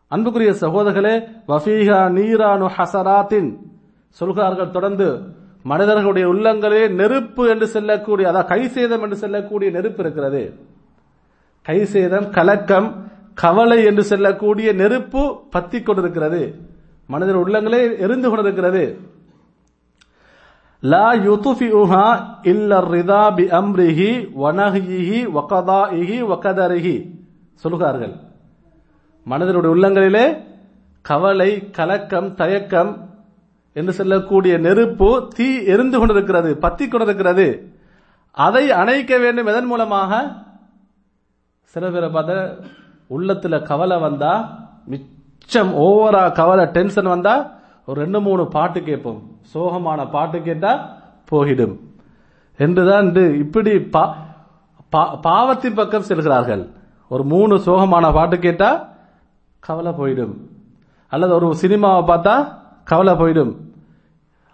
[0.08, 1.14] அன்புக்குரிய சகோதரர்களே
[1.48, 3.50] வஃபீஹா நீரானு ஹசராத்தின்
[4.18, 5.06] சொல்கிறார்கள் தொடர்ந்து
[5.62, 10.42] மனிதர்களுடைய உள்ளங்களே நெருப்பு என்று செல்லக்கூடிய அதாவது கை சேதம் என்று செல்லக்கூடிய நெருப்பு இருக்கிறது.
[11.66, 12.88] கை சேதம் கலக்கம்
[13.34, 16.54] கவலை என்று சொல்லக்கூடிய நெருப்பு பத்தி கொண்டிருக்கிறது.
[17.06, 18.98] மனிதர் உள்ளங்களே எரிந்து கொண்டிருக்கிறது.
[20.80, 22.06] லா யுதுஃபிஉஹா
[22.42, 24.10] இல்ல ரிதா பி அம்ரிஹி
[24.42, 26.96] வனஹிஹி வகதாஇஹி வகதரிஹி.
[27.54, 28.14] சொல்கிறார்கள்
[29.24, 30.36] மனிதனுடைய உள்ளங்களிலே
[31.02, 33.10] கவலை கலக்கம் தயக்கம்
[33.72, 37.72] என்று சொல்லக்கூடிய நெருப்பு தீ எரிந்து கொண்டிருக்கிறது பத்தி கொண்டிருக்கிறது.
[38.32, 40.32] அதை அணைக்க வேண்டும் எதன் மூலமாக?
[41.64, 42.38] சில பேரை பார்த்தா
[43.16, 47.50] உள்ளத்துல கவலை வந்தா மிச்சம் ஓவரா கவலை டென்ஷன் வந்தா
[47.86, 49.22] ஒரு ரெண்டு மூணு பாட்டு கேட்போம்.
[49.54, 50.96] சோகமான பாட்டு கேட்டா
[51.30, 51.78] போகிடும்.
[52.56, 54.12] என்றுதான் இப்படி பா-
[54.92, 56.70] பா- பாவத்தின் பக்கம் செல்கிறார்கள்.
[57.08, 58.88] ஒரு மூணு சோகமான பாட்டு கேட்டா
[59.60, 60.34] கவலை போயிடும்.
[61.08, 62.48] அல்லது ஒரு சினிமாவை பார்த்தா
[62.84, 63.56] கவலை போயிடும்.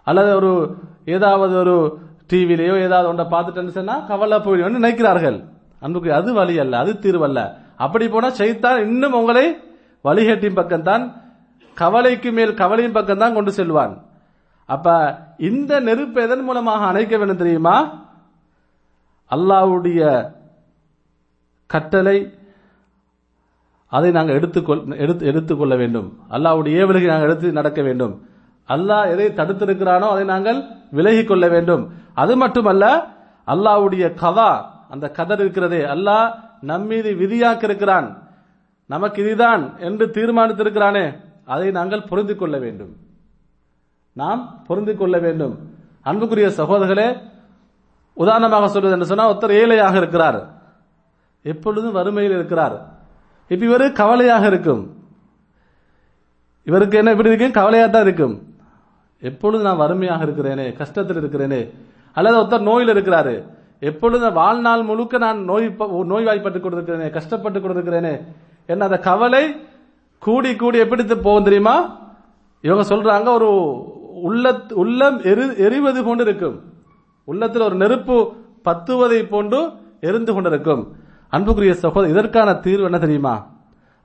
[0.03, 1.99] அல்லது ஒரு ஏதாவது ஒரு
[2.33, 5.45] டிவிலேயோ ஏதாவது ஒன்றை பார்த்துட்டேன்னு சொன்னா கவலை போயிடும் நினைக்கிறார்கள்.
[5.79, 9.45] அன்புக்கு அது வழி அல்ல அது தீர்வல்ல அப்படி போனா சைத்தான் இன்னும் உங்களை
[10.07, 11.03] வழிகேட்டின் பக்கம்தான்
[11.77, 13.93] கவலைக்கு மேல் கவலையின் பக்கம் தான் கொண்டு செல்வான்.
[14.69, 14.87] அப்ப
[15.49, 17.75] இந்த நெருப்பு எதன் மூலமாக அணைக்க வேண்டும் தெரியுமா?
[19.31, 20.01] அல்லாஹ்வுடைய
[21.69, 22.17] கட்டளை
[23.91, 26.09] அதை நாங்கள் எடுத்துக்கொள் எடுத்து எடுத்துக்கொள்ள வேண்டும்.
[26.35, 28.13] அல்லாஹ்வுடைய ஏவலுக்கு நாங்கள் எடுத்து நடக்க வேண்டும்.
[28.69, 30.59] அல்லாஹ் எதை தடுத்திருக்கிறானோ அதை நாங்கள்
[30.97, 31.83] விலகி கொள்ள வேண்டும்.
[32.21, 32.85] அது மட்டுமல்ல
[33.53, 34.51] அல்லாஹ்வுடைய கதா
[34.93, 36.25] அந்த கதர் இருக்கிறதே அல்லாஹ்
[36.61, 38.17] நம்மீது விதியாக்கிருக்கிறான்.
[38.85, 42.95] நமக்கு இதுதான் என்று தீர்மானித்திருக்கிறானே அதை நாங்கள் புரிந்து கொள்ள வேண்டும்.
[44.13, 45.59] நாம் புரிந்து கொள்ள வேண்டும்.
[46.01, 47.19] அன்புக்குரிய சகோதரர்களே
[48.13, 50.47] உதாரணமாக சொல்வது என்று சொன்னால் ஒருத்தர் ஏழையாக இருக்கிறார்.
[51.41, 52.97] எப்பொழுதும் வறுமையில் இருக்கிறார்.
[53.47, 54.97] இப்ப இவரு கவலையாக இருக்கும்.
[56.63, 57.51] இவருக்கு என்ன எப்படி இருக்கும்?
[57.51, 58.57] கவலையாக தான் இருக்கும்.
[59.21, 61.73] எப்பொழுது நான் வறுமையாக இருக்கிறேனே கஷ்டத்தில் இருக்கிறேனே
[62.13, 63.43] அல்லது ஒருத்தர் நோயில் இருக்கிறாரு.
[63.79, 65.75] எப்பொழுது வாழ்நாள் முழுக்க நான் நோய்
[66.11, 68.25] நோய்வாய்ப்பட்டு கொண்டிருக்கிறேனே கஷ்டப்பட்டு கொண்டிருக்கிறேனே
[68.65, 69.43] என்ன அந்த கவலை
[70.19, 71.75] கூடி கூடி எப்படி போகும் தெரியுமா?
[72.61, 73.49] இவங்க சொல்றாங்க ஒரு
[74.21, 76.57] உள்ள உள்ளம் எரி எரிவது போன்று இருக்கும்
[77.25, 78.33] உள்ளத்தில் ஒரு நெருப்பு
[78.65, 79.69] பத்துவதை போன்று
[80.01, 80.95] எரிந்து கொண்டிருக்கும்.
[81.29, 83.47] அன்புக்குரிய சகோதரர் இதற்கான தீர்வு என்ன தெரியுமா?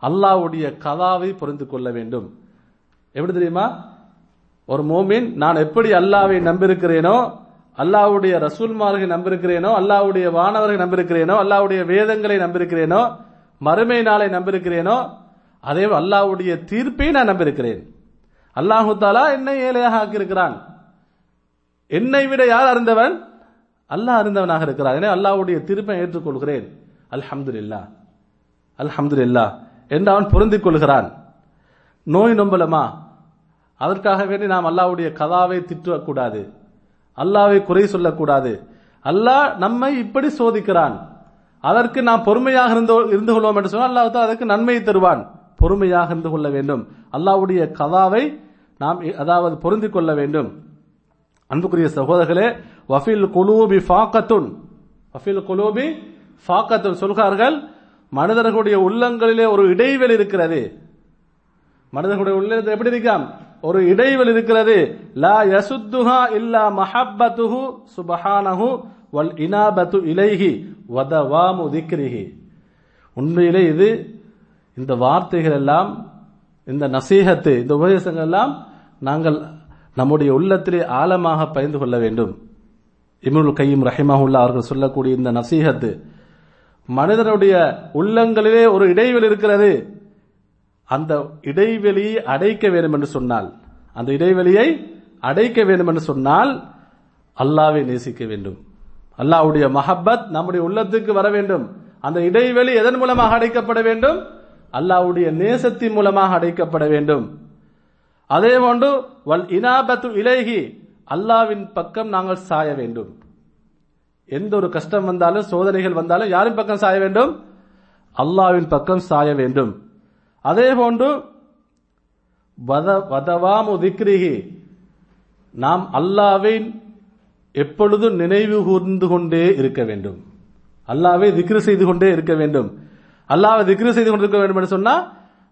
[0.02, 2.38] அல்லாவுடைய கதாவை புரிந்து கொள்ள வேண்டும்.
[3.12, 3.66] எப்படி தெரியுமா?
[4.64, 7.42] ஒரு மோமின் நான் எப்படி அல்லாவை நம்பியிருக்கிறேனோ
[7.78, 13.16] அல்லாவுடைய ரசூல்மார்களை நம்பிருக்கிறேனோ அல்லாவுடைய வானவர்களை நம்பியிருக்கிறேனோ அல்லாவுடைய வேதங்களை நம்பிருக்கிறேனோ
[13.58, 15.10] மறுமை நாளை நம்பியிருக்கிறேனோ
[15.60, 17.92] அதே அல்லாவுடைய தீர்ப்பை நான் நம்பியிருக்கிறேன்
[18.56, 20.60] அல்லாஹு தாலா என்னை ஏழையாக ஆக்கியிருக்கிறான்.
[21.86, 23.24] என்னை விட யார் அறிந்தவன்?
[23.88, 24.94] அல்லாஹ் அறிந்தவனாக இருக்கிறான்.
[24.94, 26.68] எனவே அல்லாவுடைய தீர்ப்பை ஏற்றுக்கொள்கிறேன்.
[27.10, 27.88] அல்ஹம்துலில்லா.
[28.78, 29.58] அல்ஹம்துலில்லா.
[29.88, 31.12] என்று அவன் பொருந்திக் கொள்கிறான்.
[32.02, 32.90] நோய் நொம்பலமா?
[33.76, 36.52] அதற்காக வேண்டி நாம் அல்லாவுடைய கதாவை திட்டக்கூடாது.
[37.16, 38.52] அல்லாவை குறை சொல்லக்கூடாது.
[39.04, 40.96] அல்லாஹ் நம்மை இப்படி சோதிக்கிறான்.
[41.60, 45.30] அதற்கு நாம் பொறுமையாக இருந்து இருந்து கொள்வோம் என்று சொன்னால் அல்லாஹ் அதற்கு நன்மை தருவான்.
[45.56, 46.88] பொறுமையாக இருந்து கொள்ள வேண்டும்.
[47.12, 48.40] அல்லாவுடைய கதாவை
[48.78, 50.48] நாம் அதாவது பொருந்திக் கொள்ள வேண்டும்.
[51.46, 52.46] அன்புக்குரிய சகோதரர்களே
[52.88, 54.48] வஃபில் குலூபி ஃபாக்கத்துன்.
[55.14, 55.86] வஃபில் குலூபி
[56.48, 57.62] ஃபாக்கத்துன் சொல்கிறார்கள்
[58.10, 60.78] மனிதர்களுடைய உள்ளங்களிலே ஒரு இடைவெளி இருக்கிறது.
[61.90, 63.24] மனிதர்களுடைய உள்ளத்தில் எப்படி இருக்காம்?
[63.66, 64.76] ஒரு இடைவெளி இருக்கிறது.
[65.24, 67.60] லா யசுத்துஹா இல்லா மஹப்பத்துஹு
[67.96, 68.68] சுபஹானஹு
[69.16, 70.50] வல் இனாபத்து இலைஹி
[70.96, 72.24] வதவாமு திக்ரிஹி.
[73.16, 73.88] உண்மையிலே இது
[74.76, 75.90] இந்த வார்த்தைகள் எல்லாம்
[76.72, 78.52] இந்த நசீகத்து இந்த உபதேசங்கள் எல்லாம்
[79.08, 79.38] நாங்கள்
[79.94, 82.32] நம்முடைய உள்ளத்திலே ஆழமாக பயந்து கொள்ள வேண்டும்.
[83.22, 85.90] இமுல் கையும் ரஹிமஹுல்லா அவர்கள் சொல்லக்கூடிய இந்த நசீகத்து
[86.88, 87.54] மனிதனுடைய
[88.00, 89.70] உள்ளங்களிலே ஒரு இடைவெளி இருக்கிறது.
[90.84, 93.54] அந்த இடைவெளியை அடைக்க வேண்டும் என்று சொன்னால்
[93.92, 96.72] அந்த இடைவெளியை அடைக்க வேண்டும் என்று சொன்னால்
[97.38, 98.56] அல்லாவை நேசிக்க வேண்டும்.
[99.18, 101.76] அல்லாவுடைய மஹப்பத் நம்முடைய உள்ளத்துக்கு வர வேண்டும்.
[102.00, 104.26] அந்த இடைவெளி எதன் மூலமாக அடைக்கப்பட வேண்டும்?
[104.72, 107.38] அல்லாவுடைய நேசத்தின் மூலமாக அடைக்கப்பட வேண்டும்.
[108.26, 113.18] அதே போன்று வல் இனாபத்து இலேகி அல்லாவின் பக்கம் நாங்கள் சாய வேண்டும்.
[114.26, 117.44] எந்த ஒரு கஷ்டம் வந்தாலும் சோதனைகள் வந்தாலும் யாரின் பக்கம் சாய வேண்டும்?
[118.16, 119.83] அல்லாவின் பக்கம் சாய வேண்டும்.
[120.44, 121.08] அதே போன்று
[122.66, 124.34] வதவாமு திக்ரிஹி.
[125.50, 126.54] நாம் அல்லாவை
[127.52, 130.18] எப்பொழுதும் நினைவு கூர்ந்து கொண்டே இருக்க வேண்டும்.
[130.88, 132.68] அல்லாவை திக்ரு செய்து கொண்டே இருக்க வேண்டும்.
[133.28, 134.94] அல்லாவை திக்ரு செய்து கொண்டிருக்க வேண்டும் என்று சொன்னா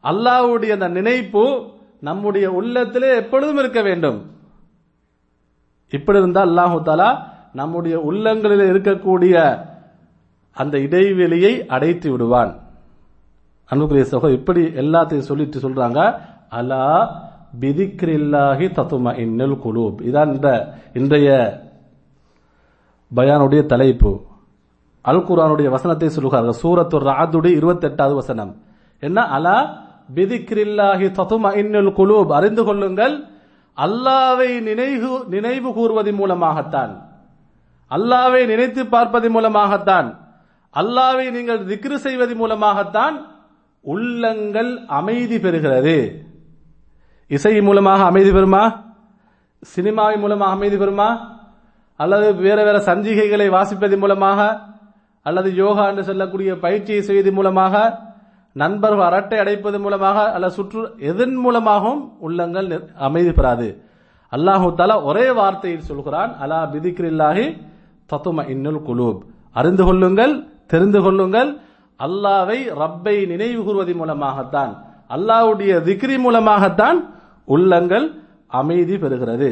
[0.04, 1.44] அல்லாவுடைய அந்த நினைப்பு
[2.00, 4.18] நம்முடைய உள்ளத்திலே எப்பொழுதும் இருக்க வேண்டும்.
[5.90, 7.10] இப்படி இருந்தால் அல்லாஹு தாலா
[7.52, 9.36] நம்முடைய உள்ளங்களில் இருக்கக்கூடிய
[10.52, 12.52] அந்த இடைவெளியை அடைத்து விடுவான்.
[13.72, 16.18] அன்புக்குரிய சகோ இப்படி எல்லாத்தையும் சொல்லிட்டு சொல்றாங்க.
[16.48, 16.84] அலா
[17.60, 19.96] பிதிக்ரில்லாஹி தத்தும இன்னல் குலூப்.
[20.08, 21.60] இதான் இந்த இன்றைய
[23.16, 24.20] பயானுடைய தலைப்பு.
[25.00, 26.58] அல் குரானுடைய வசனத்தை சொல்லுகிறார்கள்.
[26.62, 28.56] சூரத்து ராதுடைய இருபத்தி எட்டாவது வசனம்.
[29.00, 29.22] என்ன?
[29.22, 29.82] அலா
[30.14, 32.26] பிதிக்ரில்லாகி தத்தும இன்னல் குலூப்.
[32.26, 33.24] அறிந்து கொள்ளுங்கள்.
[33.76, 37.08] அல்லாவை நினைவு நினைவு கூறுவதன் மூலமாகத்தான்.
[37.90, 40.18] அல்லாவை நினைத்து பார்ப்பதன் மூலமாகத்தான்.
[40.74, 43.16] அல்லாவை நீங்கள் திக்ரு செய்வதன் மூலமாகத்தான்
[43.84, 45.96] உள்ளங்கள் அமைதி பெறுகிறது.
[47.26, 48.62] இசை மூலமாக அமைதி பெறுமா?
[49.76, 51.08] சினிமாவின் மூலமாக அமைதி பெறுமா?
[51.96, 54.60] அல்லது வேற வேற சஞ்சிகைகளை வாசிப்பதன் மூலமாக?
[55.22, 57.98] அல்லது யோகா என்று சொல்லக்கூடிய பயிற்சியை செய்வதன் மூலமாக?
[58.52, 60.32] நண்பர்கள் அரட்டை அடைப்பது மூலமாக?
[60.32, 63.68] அல்லது சுற்று எதன் மூலமாகவும் உள்ளங்கள் அமைதி பெறாது.
[64.32, 67.46] அல்லாஹு தாலா ஒரே வார்த்தையில் சொல்கிறான் அலா பிதிக்ரில்லாஹி
[68.06, 69.20] தத்தும இன்னுல் குலூப்.
[69.52, 71.50] அறிந்து கொள்ளுங்கள் தெரிந்து கொள்ளுங்கள்
[72.04, 74.72] அல்லாவை ரப்பை நினைவு கூறுவதன் மூலமாகத்தான்
[75.08, 76.98] அல்லாவுடைய திக்ரி மூலமாகத்தான்
[77.44, 78.06] உள்ளங்கள்
[78.46, 79.50] அமைதி பெறுகிறது.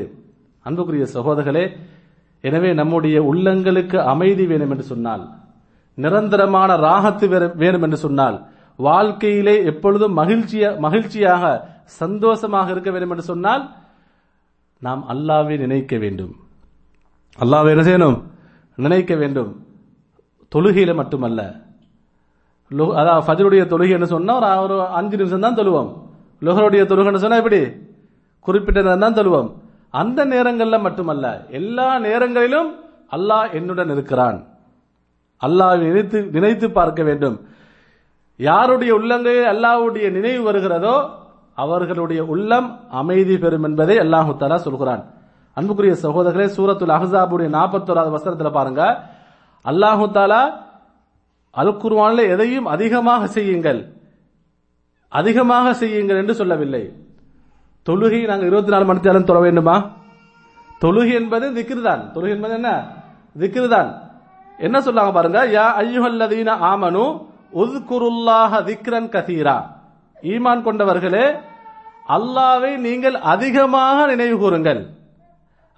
[0.66, 1.64] அன்புக்குரிய சகோதரர்களே
[2.44, 5.24] எனவே நம்முடைய உள்ளங்களுக்கு அமைதி வேணும் என்று சொன்னால்
[5.94, 8.36] நிரந்தரமான ராகத்து வேணும் என்று சொன்னால்
[8.78, 11.44] வாழ்க்கையிலே எப்பொழுதும் மகிழ்ச்சிய மகிழ்ச்சியாக
[11.84, 13.64] சந்தோஷமாக இருக்க வேண்டும் என்று சொன்னால்
[14.82, 16.32] நாம் அல்லாவை நினைக்க வேண்டும்.
[17.38, 18.18] அல்லாவை என்ன செய்யணும்?
[18.78, 19.50] நினைக்க வேண்டும்.
[20.52, 21.40] தொழுகையில மட்டுமல்ல
[23.00, 24.08] அதாவது ஃபஜருடைய தொழுகை என்ன
[24.64, 25.90] ஒரு அஞ்சு நிமிஷம் தான் தொழுவோம்.
[26.46, 27.60] லுகருடைய தொழுகைன்னு சொன்னால் எப்படி?
[28.46, 29.48] குறிப்பிட்ட நேரம் தான் தொழுவோம்.
[30.00, 31.26] அந்த நேரங்களில் மட்டுமல்ல
[31.58, 32.68] எல்லா நேரங்களிலும்
[33.16, 34.38] அல்லாஹ் என்னுடன் இருக்கிறான்.
[35.46, 37.36] அல்லாஹ் நினைத்து நினைத்து பார்க்க வேண்டும்.
[38.48, 40.94] யாருடைய உள்ளங்களில் அல்லாஹ்வுடைய நினைவு வருகிறதோ
[41.62, 42.68] அவர்களுடைய உள்ளம்
[43.00, 45.02] அமைதி பெறும் என்பதை அல்லாஹு தாலா சொல்கிறான்.
[45.56, 48.82] அன்புக்குரிய சகோதரர்களே சூரத்துல் அஹசாபுடைய நாற்பத்தோராவது வசனத்தில் பாருங்க.
[49.64, 50.42] அல்லாஹு தாலா
[51.50, 53.92] அல் குர்வானில் எதையும் அதிகமாக செய்யுங்கள்.
[55.08, 56.92] அதிகமாக செய்யுங்கள் என்று சொல்லவில்லை.
[57.88, 59.90] தொழுகை நாங்கள் இருபத்தி நாலு மணி நேரம் தொழ வேண்டுமா?
[60.80, 62.84] தொழுகை என்பது திக்ரு தான் தொழுகை என்பது என்ன?
[63.38, 64.00] திக்ரு தான்
[64.58, 65.46] என்ன சொல்லாங்க பாருங்க?
[65.46, 69.62] யா ஐயுஹல்லதீன ஆமனு உத்குருல்லாஹ திக்ரன் கசீரா.
[70.22, 71.34] ஈமான் கொண்டவர்களே
[72.08, 74.86] அல்லாவை நீங்கள் அதிகமாக நினைவு கூறுங்கள்.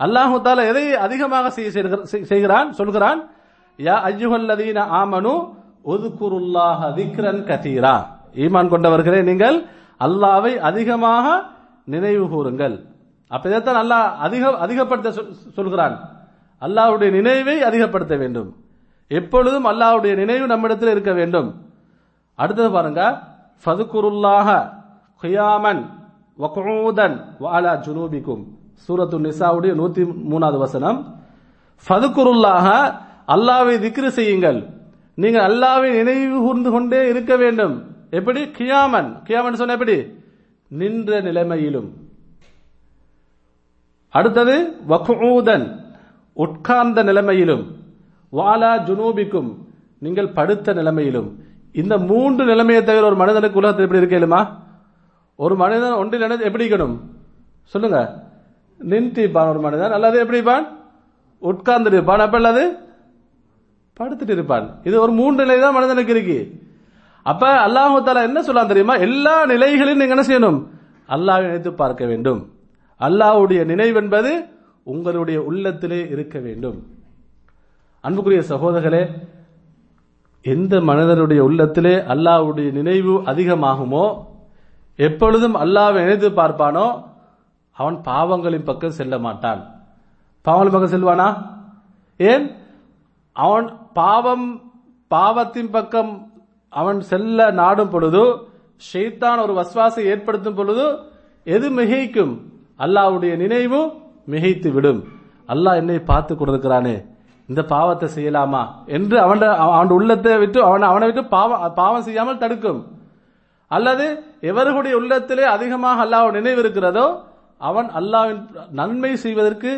[0.00, 2.72] அல்லாஹு தாலா எதை அதிகமாக செய்கிற- செய்கிறான்?
[2.72, 3.30] சொல்கிறான்
[3.76, 9.66] யா ஐயுஹல்லதீன ஆமனு உதுகுருல்லாஹ திக்ரன் கதீரா ஈமான் கொண்டவர்களே நீங்கள்
[10.00, 11.42] அல்லாவை அதிகமாக
[11.84, 12.84] நினைவு கூறுங்கள்.
[13.28, 16.08] அப்ப இதைத்தான் அல்லாஹ் அதிக அதிகப்படுத்த சொல்- சொல்கிறான்.
[16.60, 18.54] அல்லாஹ்வுடைய நினைவை அதிகப்படுத்த வேண்டும்.
[19.08, 21.54] எப்பொழுதும் அல்லாஹ்வுடைய நினைவு நம்மிடத்தில் இருக்க வேண்டும்.
[22.34, 23.18] அடுத்தது பாருங்க
[23.64, 24.70] ஃபதுகுருல்லாஹ
[25.22, 25.84] குயாமன்
[26.38, 28.44] வகுதன் வாலா ஜுனூபிக்கும்.
[28.88, 31.14] சூரத்து நிசாவுடைய நூத்தி மூணாவது வசனம்.
[31.88, 32.94] ஃபதுகுருல்லாஹ
[33.26, 34.80] அல்லாவை திக்ரு செய்யுங்கள்.
[35.14, 37.86] நீங்கள் அல்லாவை நினைவு கூர்ந்து கொண்டே இருக்க வேண்டும்.
[38.10, 38.44] எப்படி?
[38.44, 39.22] கியாமன்.
[39.26, 40.06] கியாமன் சொன்ன எப்படி?
[40.68, 41.90] நின்ற நிலைமையிலும்.
[44.08, 45.80] அடுத்தது வகுதன்
[46.32, 47.76] உட்கார்ந்த நிலைமையிலும்.
[48.32, 49.56] வாலா ஜுனூபிக்கும்.
[49.98, 51.44] நீங்கள் படுத்த நிலைமையிலும்.
[51.72, 54.48] இந்த மூன்று நிலைமையை தவிர ஒரு மனிதனுக்கு உலகத்தில் எப்படி இருக்கலுமா
[55.34, 56.98] ஒரு மனிதன் ஒன்றில் என்ன எப்படி இருக்கணும்?
[57.64, 58.22] சொல்லுங்க.
[58.88, 59.92] நின்றுப்பான் ஒரு மனிதன்.
[59.92, 60.78] அல்லது எப்படி இருப்பான்?
[61.38, 62.76] உட்கார்ந்து இருப்பான் அப்ப அல்லது?
[64.02, 64.66] படுத்துட்டு இருப்பான்.
[64.88, 66.38] இது ஒரு மூன்று நிலை தான் மனிதனுக்கு இருக்கு.
[67.26, 68.94] அப்ப அல்லாஹு தாலா என்ன சொல்லலாம் தெரியுமா?
[69.06, 70.58] எல்லா நிலைகளையும் நீங்க என்ன செய்யணும்?
[71.08, 72.40] அல்லாஹ் நினைத்து பார்க்க வேண்டும்.
[73.00, 74.32] அல்லாஹ்வுடைய நினைவு என்பது
[74.92, 76.78] உங்களுடைய உள்ளத்திலே இருக்க வேண்டும்.
[78.04, 79.02] அன்புக்குரிய சகோதரர்களே
[80.44, 84.06] எந்த மனிதனுடைய உள்ளத்திலே அல்லாஹ்வுடைய நினைவு அதிகமாகுமோ
[84.98, 86.86] எப்பொழுதும் அல்லாவை நினைத்து பார்ப்பானோ
[87.72, 89.60] அவன் பாவங்களின் பக்கம் செல்ல மாட்டான்.
[90.44, 91.28] பாவங்களின் பக்கம் செல்வானா?
[92.20, 92.44] ஏன்?
[93.36, 93.68] அவன்
[93.98, 94.46] பாவம்
[95.10, 96.12] பாவத்தின் பக்கம்
[96.72, 98.22] அவன் செல்ல நாடும் பொழுது
[98.90, 100.84] ஷெய்தான் ஒரு வஸ்வாசை ஏற்படுத்தும் பொழுது
[101.46, 102.32] எது மிகைக்கும்?
[102.84, 103.80] அல்லாஹ்வுடைய நினைவு
[104.32, 105.00] மிகைத்து விடும்.
[105.52, 106.96] அல்லாஹ் என்னை பார்த்து கொண்டிருக்கிறானே
[107.48, 108.62] இந்த பாவத்தை செய்யலாமா?
[108.96, 112.80] என்று அவன் அவன் உள்ளத்தை விட்டு அவன் அவனை விட்டு பாவம் பாவம் செய்யாமல் தடுக்கும்.
[113.70, 114.06] அல்லது
[114.50, 117.06] எவர்களுடைய உள்ளத்திலே அதிகமாக அல்லாஹ் நினைவு இருக்கிறதோ
[117.60, 118.42] அவன் அல்லாஹ்வின்
[118.80, 119.72] நன்மை செய்வதற்கு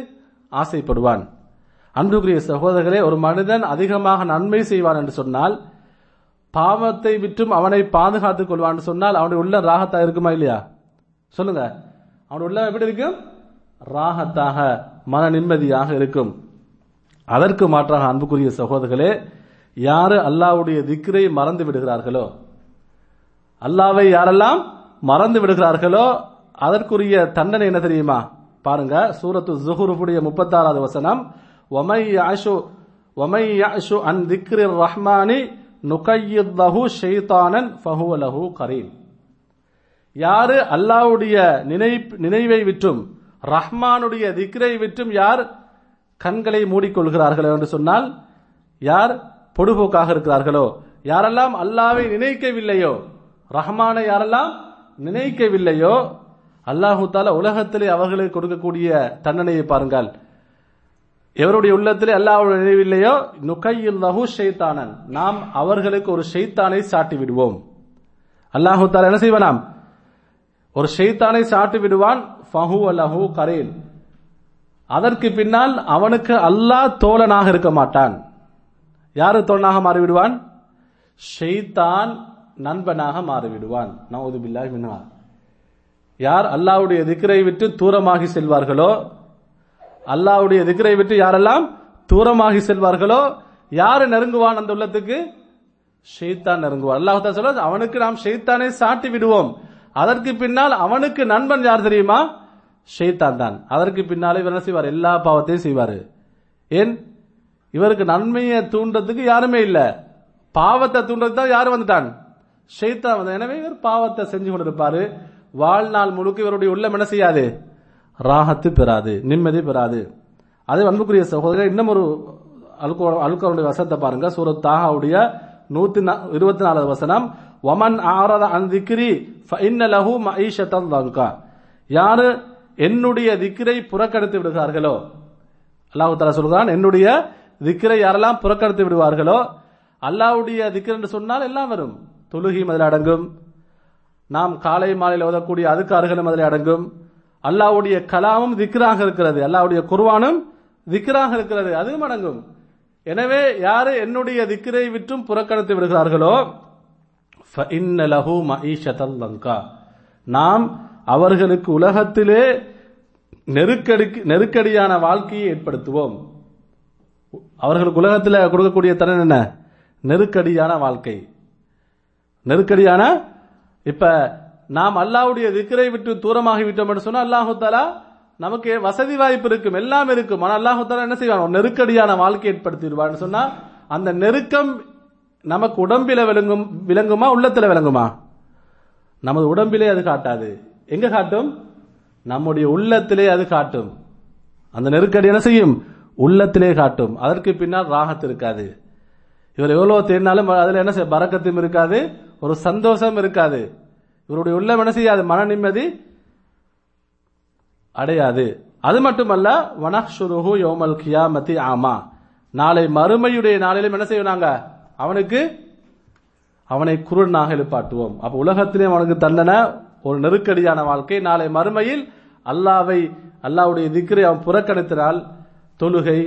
[0.53, 1.23] ஆசைப்படுவான்.
[1.97, 5.55] அன்புக்குரிய சகோதரர்களே ஒரு மனிதன் அதிகமாக நன்மை செய்வான் என்று சொன்னால்
[6.55, 10.59] பாவத்தை விட்டும் அவனை பாதுகாத்துக் கொள்வான் சொன்னால் அவனுடைய உள்ள ராகத்தா இருக்குமா இல்லையா?
[11.37, 11.63] சொல்லுங்க.
[12.31, 13.17] அவனுடைய உள்ள எப்படி இருக்கும்
[13.95, 14.59] ராகத்தாக
[15.13, 16.31] மன நிம்மதியாக இருக்கும்.
[17.29, 19.11] அதற்கு மாற்றாக அன்புக்குரிய சகோதரர்களே
[19.77, 22.25] யாரு அல்லாஹ்வுடைய திக்ரை மறந்து விடுகிறார்களோ
[23.63, 24.61] அல்லாவை யாரெல்லாம்
[25.11, 26.07] மறந்து விடுகிறார்களோ
[26.67, 28.19] அதற்குரிய தண்டனை என்ன தெரியுமா?
[28.63, 31.21] பாருங்க சூரத்து ஜுஹுருடைய முப்பத்தாறாவது வசனம்
[31.71, 32.55] ஒமை யாஷு
[33.17, 35.39] ஒமை யாஷு அன் திக்ரி ரஹ்மானி
[35.91, 38.91] நுகையித்தஹு ஷைத்தானன் ஃபஹுவ லஹு கரீம்
[40.17, 41.37] யாரு அல்லாவுடைய
[41.71, 41.93] நினை
[42.25, 43.01] நினைவை விற்றும்
[43.55, 45.43] ரஹ்மானுடைய திக்ரை விற்றும் யார்
[46.21, 48.07] கண்களை மூடிக்கொள்கிறார்கள் என்று சொன்னால்
[48.83, 49.13] யார்
[49.57, 50.67] பொடுபோக்காக இருக்கிறார்களோ
[51.11, 52.93] யாரெல்லாம் அல்லாவை நினைக்கவில்லையோ
[53.51, 54.53] ரஹ்மானை யாரெல்லாம்
[54.99, 55.95] நினைக்கவில்லையோ
[56.67, 58.89] அல்லாஹு தாலா உலகத்திலே அவர்களுக்கு கொடுக்கக்கூடிய
[59.25, 60.09] தண்டனையை பாருங்கள்.
[61.37, 63.15] எவருடைய உள்ளத்திலே அல்லாஹ்வுடைய நினைவில்லையோ
[63.49, 67.57] நுகையில் லஹு ஷெய்தானன் நாம் அவர்களுக்கு ஒரு ஷைத்தானை சாட்டி விடுவோம்
[68.55, 69.59] அல்லாஹு தாலா என்ன செய்வனாம்
[70.77, 72.21] ஒரு ஷைத்தானை சாட்டி விடுவான்
[72.51, 73.73] ஃபஹு லஹு கரீன்.
[74.91, 78.15] அதற்கு பின்னால் அவனுக்கு அல்லாஹ் தோழனாக இருக்க மாட்டான்.
[79.17, 80.35] யாரு தோழனாக மாறிவிடுவான்?
[81.21, 82.11] ஷெய்தான்
[82.67, 83.91] நண்பனாக மாறிவிடுவான்.
[84.13, 84.99] நவுது பில்லாஹி மின்ஹா.
[86.21, 88.91] யார் அல்லாவுடைய திக்கரை விட்டு தூரமாகி செல்வார்களோ
[90.13, 91.65] அல்லாவுடைய திக்ரை விட்டு யாரெல்லாம்
[92.11, 93.21] தூரமாகி செல்வார்களோ
[93.71, 95.17] யாரு நெருங்குவான் அந்த உள்ளத்துக்கு?
[96.09, 96.99] ஷெய்தான் நெருங்குவான்.
[97.01, 99.51] அல்லாஹ் சொல்ல அவனுக்கு நாம் ஷெய்தானை சாட்டி விடுவோம்.
[99.93, 102.19] அதற்கு பின்னால் அவனுக்கு நண்பன் யார் தெரியுமா?
[102.99, 103.57] ஷெய்தான் தான்.
[103.69, 104.85] அதற்கு பின்னாலே இவர் என்ன செய்வார்?
[104.85, 105.99] எல்லா பாவத்தையும் செய்வார்.
[106.69, 106.93] ஏன்?
[107.71, 109.79] இவருக்கு நன்மையை தூண்டுறதுக்கு யாருமே இல்ல.
[110.53, 112.09] பாவத்தை தூண்டுறதுக்கு தான் யாரு வந்துட்டான்?
[112.81, 115.03] ஷெய்தான் வந்து எனவே இவர் பாவத்தை செஞ்சு கொண்டிருப்பாரு.
[115.51, 117.74] வாழ்நாள் முழுக்க இவருடைய உள்ளம் என்ன செய்யாது?
[118.23, 120.15] ராகத்து பெறாது நிம்மதி பெறாது.
[120.65, 122.03] அதே அன்புக்குரிய சகோதரர் இன்னும் ஒரு
[122.81, 124.29] அல்கோருடைய வசனத்தை பாருங்க.
[124.31, 125.39] சூரத் தாகாவுடைய
[125.75, 127.35] நூத்தி இருபத்தி நாலாவது வசனம்.
[127.63, 129.11] ஒமன் ஆரத அன் திக்ரி
[129.51, 131.41] ஃபஇன்ன லஹு மஈஷத்தன் தங்கா
[131.89, 132.39] யாரு
[132.77, 134.95] என்னுடைய திக்ரை புறக்கணித்து விடுகிறார்களோ?
[135.95, 137.29] அல்லாஹு தாலா சொல்கிறான் என்னுடைய
[137.63, 139.49] திக்ரை யாரெல்லாம் புறக்கணித்து விடுவார்களோ
[140.03, 142.09] அல்லாவுடைய திக்ர் என்று சொன்னால் எல்லாம் வரும்.
[142.33, 143.31] தொழுகி அதில் அடங்கும்.
[144.27, 146.93] நாம் காலை மாலையில் ஓதக்கூடிய அதுக்காறுகளும் அதில் அடங்கும்.
[147.45, 149.49] அல்லாவுடைய கலாமும் திக்ராக இருக்கிறது.
[149.49, 150.39] அல்லாவுடைய குர்வானும்
[150.91, 151.77] திக்ராக இருக்கிறது.
[151.77, 152.41] அதுவும் அடங்கும்
[153.03, 156.35] எனவே யாரு என்னுடைய திக்கரை விற்றும் புறக்கணித்து விடுகிறார்களோ
[160.25, 160.65] நாம்
[161.05, 162.59] அவர்களுக்கு உலகத்திலே
[163.45, 166.15] நெருக்கடி நெருக்கடியான வாழ்க்கையை ஏற்படுத்துவோம்.
[167.57, 169.37] அவர்களுக்கு உலகத்தில் கொடுக்கக்கூடிய திறன் என்ன?
[170.01, 171.29] நெருக்கடியான வாழ்க்கை.
[172.43, 173.03] நெருக்கடியான
[173.83, 177.95] இப்ப நாம் அல்லாஹுடைய திக்கரை விட்டு தூரமாகி விட்டோம் என்று சொன்னால் அல்லாஹு
[178.37, 180.43] நமக்கு வசதி வாய்ப்பு இருக்கும் எல்லாம் இருக்கும்.
[180.43, 181.51] ஆனால் அல்லாஹு தாலா என்ன செய்வான்?
[181.51, 183.53] நெருக்கடியான வாழ்க்கை ஏற்படுத்திடுவான்னு சொன்னா
[183.89, 184.83] அந்த நெருக்கம்
[185.43, 188.15] நமக்கு உடம்பில விளங்கும் விளங்குமா உள்ளத்துல விளங்குமா?
[189.21, 190.61] நமது உடம்பிலே அது காட்டாது.
[190.87, 191.69] எங்க காட்டும்?
[192.23, 193.93] நம்முடைய உள்ளத்திலே அது காட்டும்.
[194.71, 195.85] அந்த நெருக்கடி என்ன செய்யும்?
[196.15, 197.17] உள்ளத்திலே காட்டும்.
[197.17, 198.79] அதற்கு பின்னால் ராகத்து இருக்காது.
[199.55, 202.11] இவர் எவ்வளவு தேடினாலும் அதுல என்ன செய்ய பறக்கத்தும் இருக்காது
[202.41, 203.84] ஒரு சந்தோஷம் இருக்காது.
[204.27, 206.13] இவருடைய உள்ளம் என்ன செய்யாது மன நிம்மதி
[207.93, 208.65] அடையாது.
[208.81, 212.09] அது மட்டுமல்ல வனஹ்ஷுருஹு யோமல் கியாமத்தி ஆமா.
[212.51, 214.71] நாளை மறுமையுடைய நாளிலும் என்ன செய்வாங்க?
[214.97, 215.41] அவனுக்கு
[216.67, 218.17] அவனை குருடனாக எழுப்பாட்டுவோம்.
[218.21, 219.59] அப்ப உலகத்திலே அவனுக்கு தண்டனை
[220.03, 221.21] ஒரு நெருக்கடியான வாழ்க்கை.
[221.21, 222.13] நாளை மறுமையில்
[222.47, 225.27] அல்லாவை அல்லாவுடைய திக்ரை அவன் புறக்கணித்தினால்
[225.81, 226.19] தொழுகை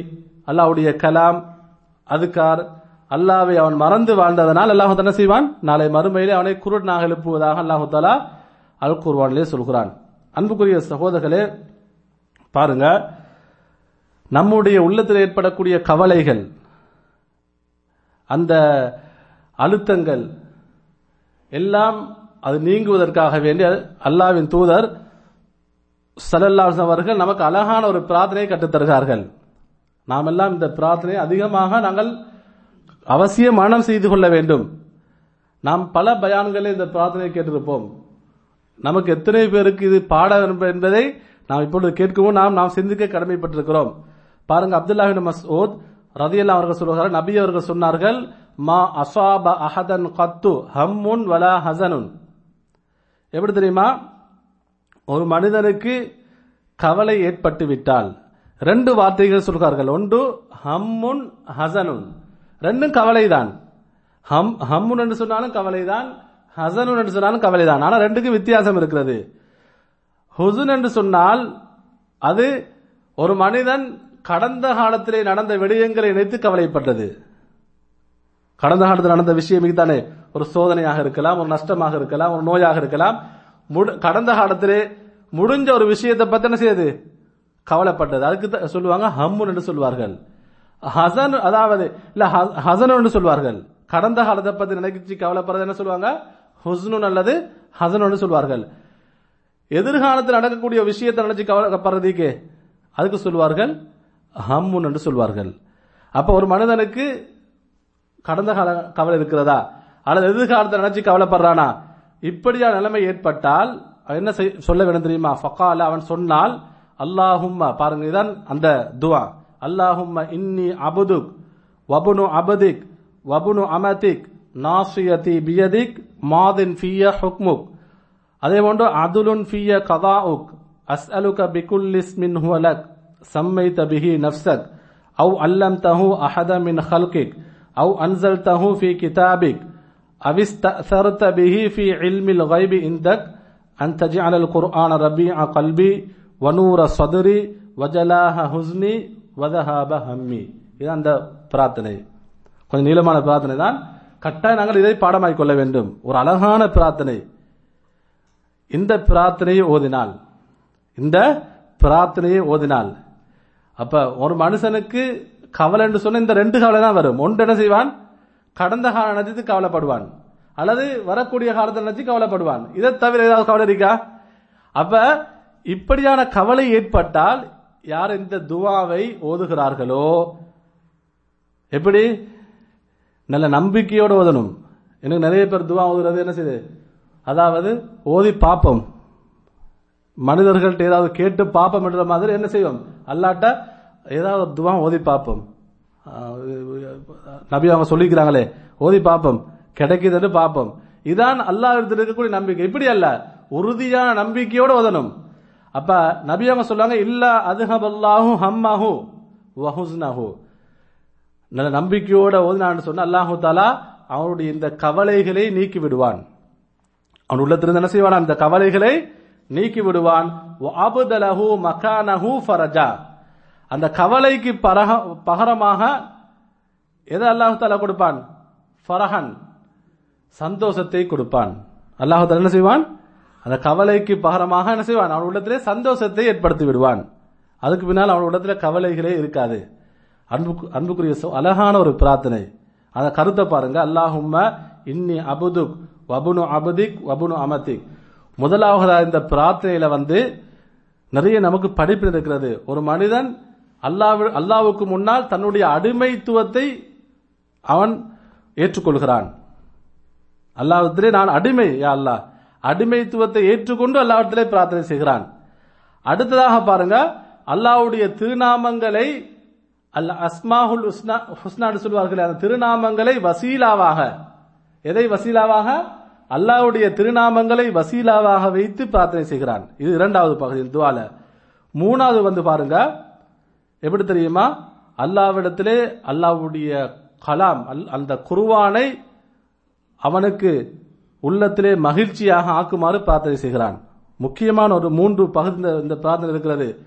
[0.47, 1.43] அல்லாவுடைய கலாம்
[2.09, 2.61] அதுக்கார்
[3.11, 5.45] அல்லாவை அவன் மறந்து வாழ்ந்ததனால் அல்லாஹு என்ன செய்வான்?
[5.67, 8.13] நாளை மறுமையிலே அவனை குருடனாக எழுப்புவதாக அல்லாஹு தாலா
[8.85, 9.91] அல் குர்வானிலே சொல்கிறான்.
[10.37, 11.41] அன்புக்குரிய சகோதரர்களே
[12.55, 12.85] பாருங்க.
[14.37, 16.43] நம்முடைய உள்ளத்தில் ஏற்படக்கூடிய கவலைகள்
[18.29, 18.53] அந்த
[19.59, 20.23] அழுத்தங்கள்
[21.51, 21.99] எல்லாம்
[22.47, 23.67] அது நீங்குவதற்காக வேண்டிய
[24.07, 24.87] அல்லாவின் தூதர்
[26.31, 29.23] சலல்லாஸ் அவர்கள் நமக்கு அழகான ஒரு பிரார்த்தனையை கற்றுத்தருகிறார்கள்.
[30.11, 32.09] நாம் எல்லாம் இந்த பிரார்த்தனையை அதிகமாக நாங்கள்
[33.15, 34.63] அவசியம் மனம் செய்து கொள்ள வேண்டும்.
[35.59, 37.85] நாம் பல பயான்களை இந்த பிரார்த்தனையை கேட்டிருப்போம்.
[38.79, 41.03] நமக்கு எத்தனை பேருக்கு இது பாட என்பதை
[41.47, 42.31] நாம் இப்பொழுது கேட்கவும்.
[42.31, 43.93] நாம் நாம் சிந்திக்க கடமைப்பட்டிருக்கிறோம்.
[44.45, 45.77] பாருங்க அப்துல்லாஹின் மசூத்
[46.15, 52.07] ரதியல்லா அவர்கள் சொல்கிறார்கள் நபி அவர்கள் சொன்னார்கள் மா அசாப அஹதன் கத்து ஹம்முன் வலா ஹசனுன்.
[53.29, 53.87] எப்படி தெரியுமா?
[55.05, 56.15] ஒரு மனிதனுக்கு
[56.75, 58.17] கவலை ஏற்பட்டு விட்டால்
[58.59, 59.87] ரெண்டு வார்த்தைகள் சொல்கிறார்கள்.
[59.87, 62.05] ஒன்று ஹம்முன் ஹசனுன்.
[62.61, 63.49] ரெண்டும் கவலைதான்.
[64.21, 66.07] ஹம் ஹம்முன் என்று சொன்னாலும் கவலைதான்
[66.57, 67.81] ஹசனுன் என்று சொன்னாலும் கவலைதான்.
[67.81, 69.17] ஆனா ரெண்டுக்கும் வித்தியாசம் இருக்கிறது.
[70.37, 71.43] ஹுசுன் என்று சொன்னால்
[72.17, 72.47] அது
[73.15, 73.85] ஒரு மனிதன்
[74.21, 77.07] கடந்த காலத்திலே நடந்த விடயங்களை நினைத்து கவலைப்பட்டது.
[78.55, 79.97] கடந்த காலத்தில் நடந்த விஷயம் தானே
[80.33, 83.17] ஒரு சோதனையாக இருக்கலாம் ஒரு நஷ்டமாக இருக்கலாம் ஒரு நோயாக இருக்கலாம்.
[83.99, 84.79] கடந்த காலத்திலே
[85.33, 86.87] முடிஞ்ச ஒரு விஷயத்தை பத்தின செய்யுது
[87.67, 88.25] கவலைப்பட்டது.
[88.29, 90.15] அதுக்கு சொல்லுவாங்க ஹம்முன் என்று சொல்வார்கள்.
[90.84, 92.25] ஹசன் அதாவது இல்ல
[92.67, 93.59] ஹசன் சொல்வார்கள்.
[93.93, 96.09] கடந்த காலத்தை பத்தி நினைச்சு கவலைப்படுறது என்ன சொல்லுவாங்க?
[96.65, 97.34] ஹுஸ்னு அல்லது
[97.80, 98.63] ஹசன் சொல்வார்கள்.
[99.71, 102.30] எதிர்காலத்தில் நடக்கக்கூடிய விஷயத்தை நினைச்சு கவலைப்படுறதுக்கு
[102.97, 103.71] அதுக்கு சொல்வார்கள்
[104.36, 105.51] ஹம்முன் என்று சொல்வார்கள்.
[106.15, 107.05] அப்ப ஒரு மனிதனுக்கு
[108.28, 109.57] கடந்த கால கவலை இருக்கிறதா?
[110.07, 111.67] அல்லது எதிர்காலத்தை நினைச்சு கவலைப்படுறானா?
[112.30, 113.71] இப்படியா நிலைமை ஏற்பட்டால்
[114.19, 114.32] என்ன
[114.67, 115.32] சொல்ல வேண்டும் தெரியுமா?
[115.41, 116.53] ஃபக்கால அவன் சொன்னால்
[117.05, 118.67] அல்லாஹும்மா பாருங்க இதான் அந்த
[119.01, 119.21] துவா.
[119.66, 121.28] அல்லாஹும்ம இன்னி அபுதுக்
[121.88, 122.82] வபுனு அபதிக்
[123.24, 124.24] வபுனு அமதிக்
[124.64, 125.96] நாசியதி பியதிக்
[126.32, 127.64] மாதின் ஃபிய ஹுக்முக்
[128.42, 130.48] அதே போன்று அதுலுன் ஃபிய கதாஉக்
[130.94, 132.84] அஸ்அலுக பிகுல்லிஸ் மின் ஹுவலக்
[133.34, 134.66] சம்மைத பிஹி நஃப்சக்
[135.18, 137.30] أو علمته أحدا من خلقك
[137.78, 139.58] أو أنزلته في كتابك
[140.20, 143.20] أو استأثرت به في علم الغيب عندك
[143.78, 145.92] أن تجعل القرآن ربيع قلبي
[146.40, 147.38] ونور صدري
[147.76, 148.94] وجلاها حزني
[149.38, 150.41] வதஹாப ஹம்மி.
[150.77, 151.09] இது அந்த
[151.49, 151.93] பிரார்த்தனை.
[152.69, 153.77] கொஞ்சம் நீளமான பிரார்த்தனை தான்.
[154.19, 155.99] கட்டாயம் நாங்கள் இதை பாடமாய் கொள்ள வேண்டும்.
[156.01, 157.17] ஒரு அழகான பிரார்த்தனை.
[158.67, 160.13] இந்த பிரார்த்தனையை ஓதினால்
[160.95, 161.17] இந்த
[161.83, 162.95] பிரார்த்தனையை ஓதினால்
[163.73, 165.01] அப்ப ஒரு மனுஷனுக்கு
[165.49, 167.19] கவலை என்று சொன்ன இந்த ரெண்டு கவலை தான் வரும்.
[167.19, 167.89] ஒன்று என்ன செய்வான்?
[168.53, 170.07] கடந்த கால நினைச்சு கவலைப்படுவான்.
[170.55, 172.63] அல்லது வரக்கூடிய காலத்தை நினைச்சு கவலைப்படுவான்.
[172.73, 174.07] இதை தவிர ஏதாவது கவலை இருக்கா?
[174.71, 175.25] அப்ப
[175.63, 177.41] இப்படியான கவலை ஏற்பட்டால்
[177.91, 180.05] யார் இந்த துவாவை ஓதுகிறார்களோ?
[181.77, 182.01] எப்படி?
[183.33, 184.49] நல்ல நம்பிக்கையோடு ஓதணும்.
[185.03, 186.57] எனக்கு நிறைய பேர் துவா ஓதுறது என்ன செய்யுது
[187.31, 187.69] அதாவது
[188.15, 188.81] ஓதி பார்ப்போம்
[190.17, 192.79] மனிதர்கள்ட்ட ஏதாவது கேட்டு பார்ப்போம் என்ற மாதிரி என்ன செய்வோம்?
[193.11, 193.45] அல்லாட்ட
[194.17, 195.41] ஏதாவது ஒரு துவா ஓதி பார்ப்போம்
[197.53, 198.43] நபி அவங்க சொல்லிக்கிறாங்களே
[198.85, 199.39] ஓதி பார்ப்போம்
[199.79, 200.69] கிடைக்குதுன்னு பார்ப்போம்
[201.11, 202.67] இதான் அல்லாஹ் இருக்கக்கூடிய நம்பிக்கை.
[202.69, 203.05] இப்படி அல்ல
[203.57, 205.09] உறுதியான நம்பிக்கையோடு ஓதணும்.
[205.78, 205.91] அப்ப
[206.30, 208.91] நபி அவங்க சொல்லுவாங்க இல்ல அதுஹபல்லாஹு ஹம்மாஹு
[209.63, 210.28] வஹுஸ்னஹு.
[211.55, 213.67] நல்ல நம்பிக்கையோட ஓதினான்னு சொன்ன அல்லாஹு தாலா
[214.15, 216.19] அவனுடைய இந்த கவலைகளை நீக்கி விடுவான்.
[217.30, 218.21] அவன் உள்ளத்திலிருந்து என்ன செய்வான்?
[218.21, 218.93] அந்த கவலைகளை
[219.55, 220.28] நீக்கி விடுவான்.
[220.86, 222.88] அபுதலஹு மகானஹு ஃபரஜா.
[223.71, 224.89] அந்த கவலைக்கு பரக
[225.30, 225.82] பகரமாக
[227.13, 228.17] எதை அல்லாஹு தாலா கொடுப்பான்?
[228.89, 229.30] ஃபரஹன்
[230.41, 231.51] சந்தோஷத்தை கொடுப்பான்.
[231.99, 232.84] அல்லாஹு தாலா என்ன செய்வான்?
[233.43, 235.09] அந்த கவலைக்கு பகரமாக என்ன செய்வான்?
[235.09, 237.09] அவன் உள்ளத்திலே சந்தோஷத்தை ஏற்படுத்தி விடுவான்.
[237.59, 239.71] அதுக்கு பின்னால் அவன் உள்ளத்துல கவலைகளே இருக்காது.
[240.25, 242.41] அன்பு அன்புக்குரிய அழகான ஒரு பிரார்த்தனை.
[242.91, 243.85] அந்த கருத்தை பாருங்க.
[243.85, 244.53] அல்லாஹும்ம
[244.85, 245.75] இன்னி அபுதுக்
[246.09, 247.83] வபுனு அபுதிக் வபுனு அமதிக்.
[248.38, 250.43] முதலாவதா இந்த பிரார்த்தனையில வந்து
[251.09, 252.63] நிறைய நமக்கு படிப்பு இருக்கிறது.
[252.65, 253.29] ஒரு மனிதன்
[253.81, 256.65] அல்லாஹ் அல்லாவுக்கு முன்னால் தன்னுடைய அடிமைத்துவத்தை
[257.61, 258.15] அவன்
[258.55, 259.27] ஏற்றுக்கொள்கிறான்.
[260.57, 262.23] அல்லாஹ்விடத்திலே நான் அடிமை யா அல்லாஹ்.
[262.68, 265.34] அடிமைத்துவத்தை ஏற்றுக்கொண்டு அல்லாவிடத்திலே பிரார்த்தனை செய்கிறான்.
[266.01, 267.15] அடுத்ததாக பாருங்க
[267.47, 269.36] அல்லாஹ்வுடைய திருநாமங்களை
[269.89, 274.11] அல்ல அஸ்மாஹுல் ஹுஸ்னா ஹுஸ்னான்னு சொல்வார்கள் அந்த திருநாமங்களை வசீலாவாக
[274.82, 275.84] எதை வசீலாவாக?
[276.30, 279.70] அல்லாவுடைய திருநாமங்களை வசீலாவாக வைத்து பிரார்த்தனை செய்கிறான்.
[279.78, 281.11] இது இரண்டாவது பகுதி துவால.
[281.76, 283.05] மூணாவது வந்து பாருங்க
[283.80, 284.72] எப்படி தெரியுமா?
[284.97, 286.91] அல்லாவிடத்திலே அல்லாவுடைய
[287.28, 289.01] கலாம் அல்- அந்த குருவானை
[289.95, 290.82] அவனுக்கு
[291.20, 293.82] உள்ளத்திலே மகிழ்ச்சியாக ஆக்குமாறு பிரார்த்தனை செய்கிறான்.
[294.18, 296.80] முக்கியமான ஒரு மூன்று பகுதி இந்த- பிரார்த்தனை இருக்கிறது.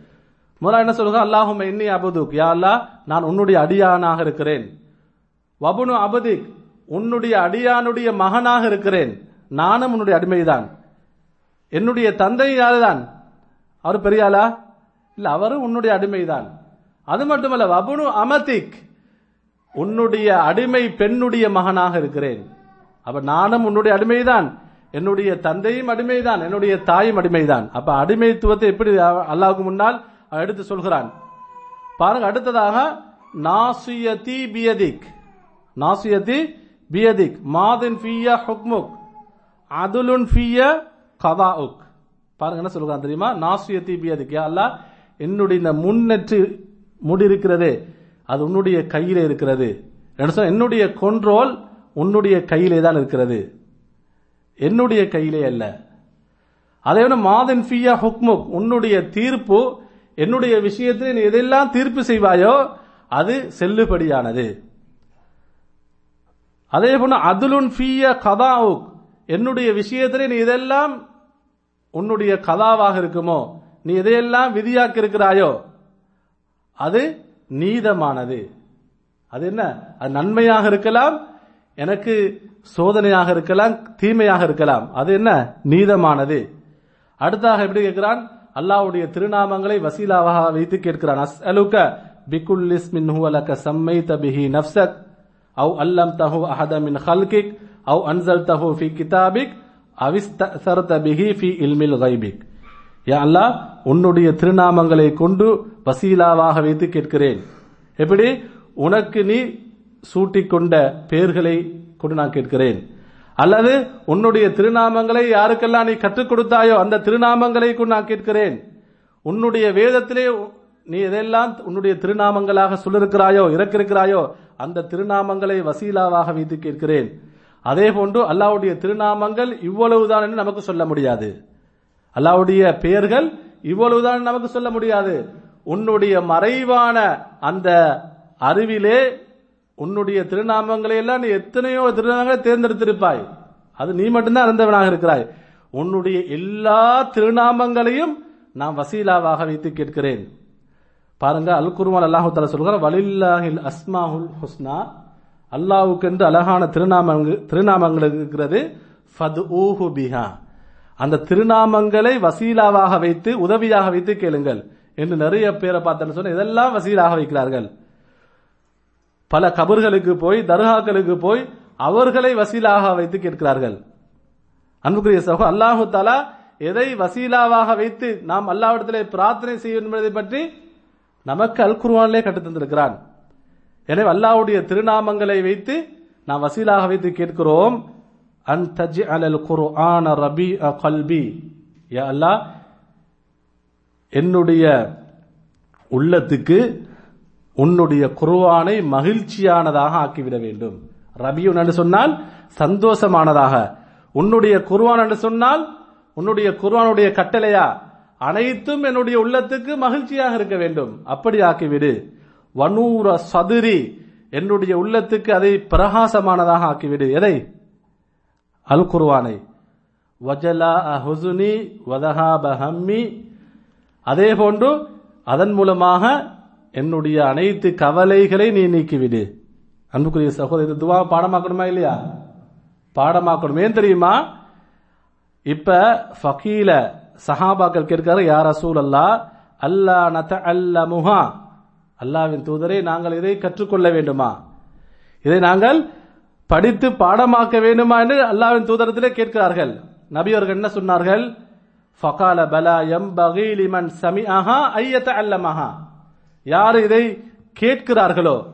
[0.62, 2.30] முதல்ல என்ன சொல்லுங்க அல்லாஹும் இன்னி அபுதுக்.
[2.30, 4.80] யா அல்லா நான் உன்னுடைய அடியானாக இருக்கிறேன்.
[5.60, 6.52] வபுனு அபதிக்
[6.84, 9.28] உன்னுடைய அடியானுடைய மகனாக இருக்கிறேன்.
[9.48, 10.68] நானும் உன்னுடைய அடிமைதான்.
[11.68, 13.08] என்னுடைய தந்தை யாருதான்?
[13.80, 14.58] அவர் பெரியாளா?
[15.16, 16.50] இல்ல அவரும் உன்னுடைய அடிமைதான்.
[17.04, 18.72] அது மட்டுமல்ல வபுனு அமதிக்
[19.72, 22.58] உன்னுடைய அடிமை பெண்ணுடைய மகனாக இருக்கிறேன்.
[23.02, 24.58] அப்ப நானும் உன்னுடைய அடிமைதான்.
[24.90, 26.42] என்னுடைய தந்தையும் அடிமைதான்.
[26.42, 27.70] என்னுடைய தாயும் அடிமைதான்.
[27.70, 31.12] அப்ப அடிமைத்துவத்தை எப்படி அல்லாவுக்கு முன்னால் எடுத்து சொல்கிறான்?
[31.98, 33.00] பாருங்க அடுத்ததாக
[33.42, 35.02] நாசியதி பியதிக்.
[35.76, 36.54] நாசியதி
[36.92, 37.40] பியதிக்.
[37.54, 38.90] மாதின் ஃபிய ஹுக்முக்.
[39.70, 40.82] அதுலுன் ஃபிய
[41.24, 41.76] கதாஉக்
[42.36, 43.34] பாருங்க என்ன சொல்கிறான் தெரியுமா?
[43.34, 44.34] நாசியதி பியதிக்.
[44.34, 44.76] யா அல்லாஹ்
[45.16, 46.60] என்னுடைய இந்த முன்னெற்றி
[46.98, 47.86] முடி இருக்கிறதே
[48.24, 49.90] அது உன்னுடைய கையில இருக்கிறது.
[50.16, 53.54] என்ன சொன்னா, என்னுடைய கொண்ட்ரோல் உன்னுடைய கையிலே தான் இருக்கிறது.
[54.54, 55.80] என்னுடைய கையிலே அல்ல.
[56.80, 59.82] அதே போல மாதன் ஃபியா ஹுக்முக் உன்னுடைய தீர்ப்பு
[60.14, 62.70] என்னுடைய விஷயத்தில் நீ எதெல்லாம் தீர்ப்பு செய்வாயோ
[63.08, 64.62] அது செல்லுபடியானது.
[66.66, 68.92] அதே போல அதுலுன் ஃபிய கதாவுக்
[69.26, 71.08] என்னுடைய விஷயத்தில் நீ இதெல்லாம்
[71.90, 73.50] உன்னுடைய கதாவாக இருக்குமோ
[73.82, 75.60] நீ எதையெல்லாம் விதியாக்கி இருக்கிறாயோ
[76.72, 78.50] அது நீதமானது.
[79.26, 79.78] அது என்ன?
[79.98, 81.29] அது நன்மையாக இருக்கலாம்
[81.80, 82.14] எனக்கு
[82.76, 84.92] சோதனையாக இருக்கலாம் தீமையாக இருக்கலாம்.
[84.92, 85.54] அது என்ன?
[85.64, 86.38] நீதமானது.
[87.18, 88.20] அடுத்தாக எப்படி கேட்கிறான்?
[88.54, 91.26] அல்லாஹ்வுடைய திருநாமங்களை வசீலாவாக வைத்து கேட்கிறான்.
[91.26, 91.96] அஸ்அலுக
[92.30, 94.94] பிகுல் இஸ்மின் மின் லக சம்மைத பிஹி நஃப்ஸக்.
[95.56, 97.50] அவு அல்லம்தஹு அஹத மின் ஹல்கிக்.
[97.86, 99.52] அவு அன்சல் அன்சல்தஹு ஃபி கிதாபிக்.
[100.00, 102.40] அவிஸ்தசர்த பிஹி ஃபி இல்மில் கைபிக்.
[103.04, 103.54] யா அல்லாஹ்
[103.84, 107.40] உன்னுடைய திருநாமங்களை கொண்டு வசீலாவாக வைத்து கேட்கிறேன்.
[107.96, 108.44] எப்படி?
[108.74, 109.68] உனக்கு நீ
[110.14, 112.90] சூட்டிக்கொண்ட பெயர்களை கொண்டு நான் கேட்கிறேன்.
[113.34, 118.62] அல்லது உன்னுடைய திருநாமங்களை யாருக்கெல்லாம் நீ கற்றுக் கொடுத்தாயோ அந்த திருநாமங்களை கொண்டு நான் கேட்கிறேன்.
[119.22, 120.48] உன்னுடைய வேதத்திலே
[120.84, 127.20] நீ எதெல்லாம் உன்னுடைய திருநாமங்களாக சொல்லிருக்கிறாயோ இறக்கிருக்கிறாயோ அந்த திருநாமங்களை வசீலாவாக வைத்து கேட்கிறேன்.
[127.62, 131.44] அதே போன்று அல்லாவுடைய திருநாமங்கள் இவ்வளவுதான் என்று நமக்கு சொல்ல முடியாது.
[132.16, 133.32] அல்லாவுடைய பெயர்கள்
[133.62, 135.28] இவ்வளவுதான் நமக்கு சொல்ல முடியாது.
[135.64, 136.98] உன்னுடைய மறைவான
[137.40, 137.70] அந்த
[138.38, 139.28] அறிவிலே
[139.84, 143.22] உன்னுடைய திருநாமங்களை எல்லாம் நீ எத்தனையோ திருநாமங்களை தேர்ந்தெடுத்திருப்பாய்.
[143.80, 145.24] அது நீ மட்டும்தான் அறிந்தவனாக இருக்கிறாய்.
[145.70, 146.82] உன்னுடைய எல்லா
[147.16, 148.14] திருநாமங்களையும்
[148.60, 150.22] நான் வசீலாவாக வைத்து கேட்கிறேன்.
[151.20, 154.76] பாருங்க அல் குருவான் அல்லாஹு தஆலா சொல்கிறார் வலில்லாஹில் அஸ்மாஹுல் ஹுஸ்னா.
[155.52, 158.60] அல்லாஹ்வுக்கு அழகான திருநாமங்கள் திருநாமங்கள் இருக்கிறது.
[159.16, 160.26] ஃபதுஊஹு பிஹா.
[161.02, 164.60] அந்த திருநாமங்களை வசீலாவாக வைத்து உதவியாக வைத்து கேளுங்கள்
[164.94, 167.66] என்று நிறைய பேரை பார்த்தேன்னு சொன்ன இதெல்லாம் வசீலாக வைக்கிறார்கள்.
[169.32, 171.42] பல கபர்களுக்கு போய் தர்காக்களுக்கு போய்
[171.88, 173.76] அவர்களை வசீலாக வைத்து கேட்கிறார்கள்.
[174.84, 176.16] அன்புக்குரிய சகோ அல்லாஹு தாலா
[176.68, 180.40] எதை வசீலாவாக வைத்து நாம் அல்லாவிடத்திலே பிரார்த்தனை செய்யும் என்பதை பற்றி
[181.26, 182.94] நமக்கு அல் குருவானிலே கற்றுத் தந்திருக்கிறான்.
[183.88, 185.74] எனவே அல்லாஹ்வுடைய திருநாமங்களை வைத்து
[186.28, 187.76] நாம் வசீலாக வைத்து கேட்கிறோம்.
[188.46, 190.06] அன் தஜ்அலல் குர்ஆன
[190.68, 191.24] அ கல்பி.
[191.90, 192.40] யா அல்லாஹ்
[194.12, 194.64] என்னுடைய
[195.90, 196.58] உள்ளத்துக்கு
[197.54, 200.80] உன்னுடைய குருவானை மகிழ்ச்சியானதாக ஆக்கிவிட வேண்டும்.
[201.18, 202.24] ரபியுன் என்று சொன்னால்
[202.58, 203.76] சந்தோஷமானதாக.
[204.12, 205.78] உன்னுடைய குருவான் என்று சொன்னால்
[206.14, 207.80] உன்னுடைய குருவானுடைய கட்டளையா?
[208.18, 211.00] அனைத்தும் என்னுடைய உள்ளத்துக்கு மகிழ்ச்சியாக இருக்க வேண்டும்.
[211.04, 212.12] அப்படி ஆக்கிவிடு.
[212.54, 213.98] வனூர சதுரி
[214.30, 217.12] என்னுடைய உள்ளத்துக்கு அதை பிரகாசமானதாக ஆக்கிவிடு.
[217.12, 217.48] எதை?
[218.62, 219.48] அல் குருவானை
[220.26, 223.30] வஜலா அஹுசுனி வதஹா பஹம்மி
[224.02, 224.86] அதே போன்று
[225.24, 226.26] அதன் மூலமாக
[226.74, 229.22] என்னுடைய அனைத்து கவலைகளை நீ நீக்கிவிடு.
[229.92, 231.94] அன்புக்குரிய சகோதரி துவா பாடமாக்கணுமா இல்லையா?
[232.96, 233.60] பாடமாக்கணும்.
[233.60, 234.12] ஏன் தெரியுமா?
[235.42, 235.78] இப்ப
[236.22, 236.70] ஃபகீல
[237.26, 239.06] சஹாபாக்கள் கேட்கிறாரு யார் அசூல் அல்லா
[239.62, 241.20] அல்லா நத அல்ல முஹா
[242.00, 244.30] அல்லாவின் தூதரை நாங்கள் இதை கற்றுக்கொள்ள வேண்டுமா?
[245.24, 245.78] இதை நாங்கள்
[246.46, 249.72] படித்து பாடமாக்க வேண்டுமா என்று அல்லாவின் தூதரத்திலே கேட்கிறார்கள்.
[250.08, 251.24] நபி அவர்கள் என்ன சொன்னார்கள்?
[252.02, 255.68] ஃபகால பலா எம் பகீலிமன் சமி ஆஹா ஐயத்த அல்லமஹா
[256.42, 257.22] யார் இதை
[257.60, 258.44] கேட்கிறார்களோ?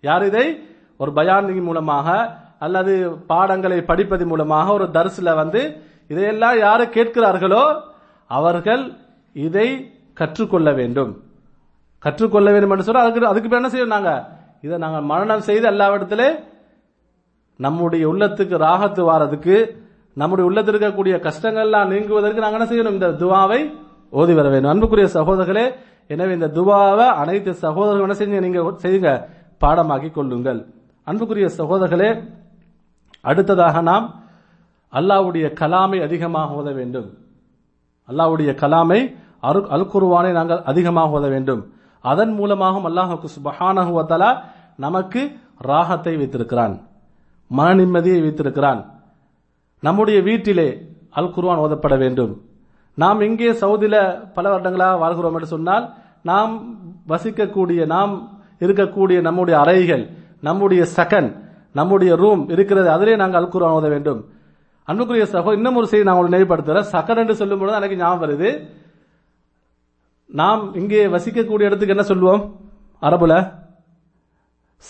[0.00, 0.68] யார் இதை?
[0.96, 7.80] ஒரு பயானின் மூலமாக அல்லது பாடங்களை படிப்பதன் மூலமாக ஒரு தரிசில வந்து இதையெல்லாம் யார் கேட்கிறார்களோ?
[8.26, 8.92] அவர்கள்
[9.32, 11.22] இதை கற்றுக்கொள்ள வேண்டும்.
[11.98, 14.28] கற்றுக்கொள்ள வேண்டும் என்று சொல்ல அதுக்கு அதுக்கு என்ன செய்யணும் நாங்க?
[14.60, 16.44] இதை நாங்கள் மரணம் செய்து எல்லாவிடத்திலே
[17.56, 19.76] நம்முடைய உள்ளத்துக்கு ராகத்து வாரதுக்கு
[20.12, 22.92] நம்முடைய உள்ளத்தில் இருக்கக்கூடிய கஷ்டங்கள்லாம் நீங்குவதற்கு நாங்கள் என்ன செய்யணும்?
[22.92, 23.72] இந்த துவாவை
[24.10, 24.70] ஓதி வர வேண்டும்.
[24.70, 25.74] அன்புக்குரிய சகோதரர்களே
[26.12, 29.10] எனவே இந்த துவாவை அனைத்து சகோதரர்கள் என்ன செஞ்சு நீங்க செய்யுங்க.
[29.62, 30.60] பாடமாக்கி கொள்ளுங்கள்.
[31.04, 32.10] அன்புக்குரிய சகோதரர்களே
[33.20, 34.06] அடுத்ததாக நாம்
[34.92, 37.08] அல்லாவுடைய கலாமை அதிகமாக ஓத வேண்டும்.
[38.08, 39.00] அல்லாவுடைய கலாமை
[39.40, 41.62] அரு அல் குருவானை நாங்கள் அதிகமாக ஓத வேண்டும்.
[42.00, 44.36] அதன் மூலமாகவும் அல்லாஹுக்கு சுபஹானஹு
[44.84, 45.20] நமக்கு
[45.70, 46.74] ராகத்தை வைத்திருக்கிறான்.
[47.50, 48.80] மன நிம்மதியை வைத்திருக்கிறான்.
[49.82, 50.68] நம்முடைய வீட்டிலே
[51.10, 52.32] அல் குருவான் ஓதப்பட வேண்டும்.
[52.98, 53.96] நாம் இங்கே சவுதியில
[54.32, 56.52] பல வருடங்களாக வாழ்கிறோம் என்று சொன்னால் நாம்
[57.08, 58.12] வசிக்கக்கூடிய நாம்
[58.60, 60.04] இருக்கக்கூடிய நம்முடைய அறைகள்
[60.40, 61.28] நம்முடைய சகன்
[61.72, 64.20] நம்முடைய ரூம் இருக்கிறது அதிலே நாங்கள் அல் ஓத வேண்டும்.
[64.84, 66.90] அன்புக்குரிய சகோ இன்னும் ஒரு செய்தி நான் உங்களுக்கு நினைவுபடுத்துறேன்.
[66.92, 68.68] சகன் என்று சொல்லும் பொழுது எனக்கு ஞாபகம் வருது.
[70.26, 72.42] நாம் இங்கே வசிக்கக்கூடிய இடத்துக்கு என்ன சொல்லுவோம்?
[73.02, 73.34] அரபுல?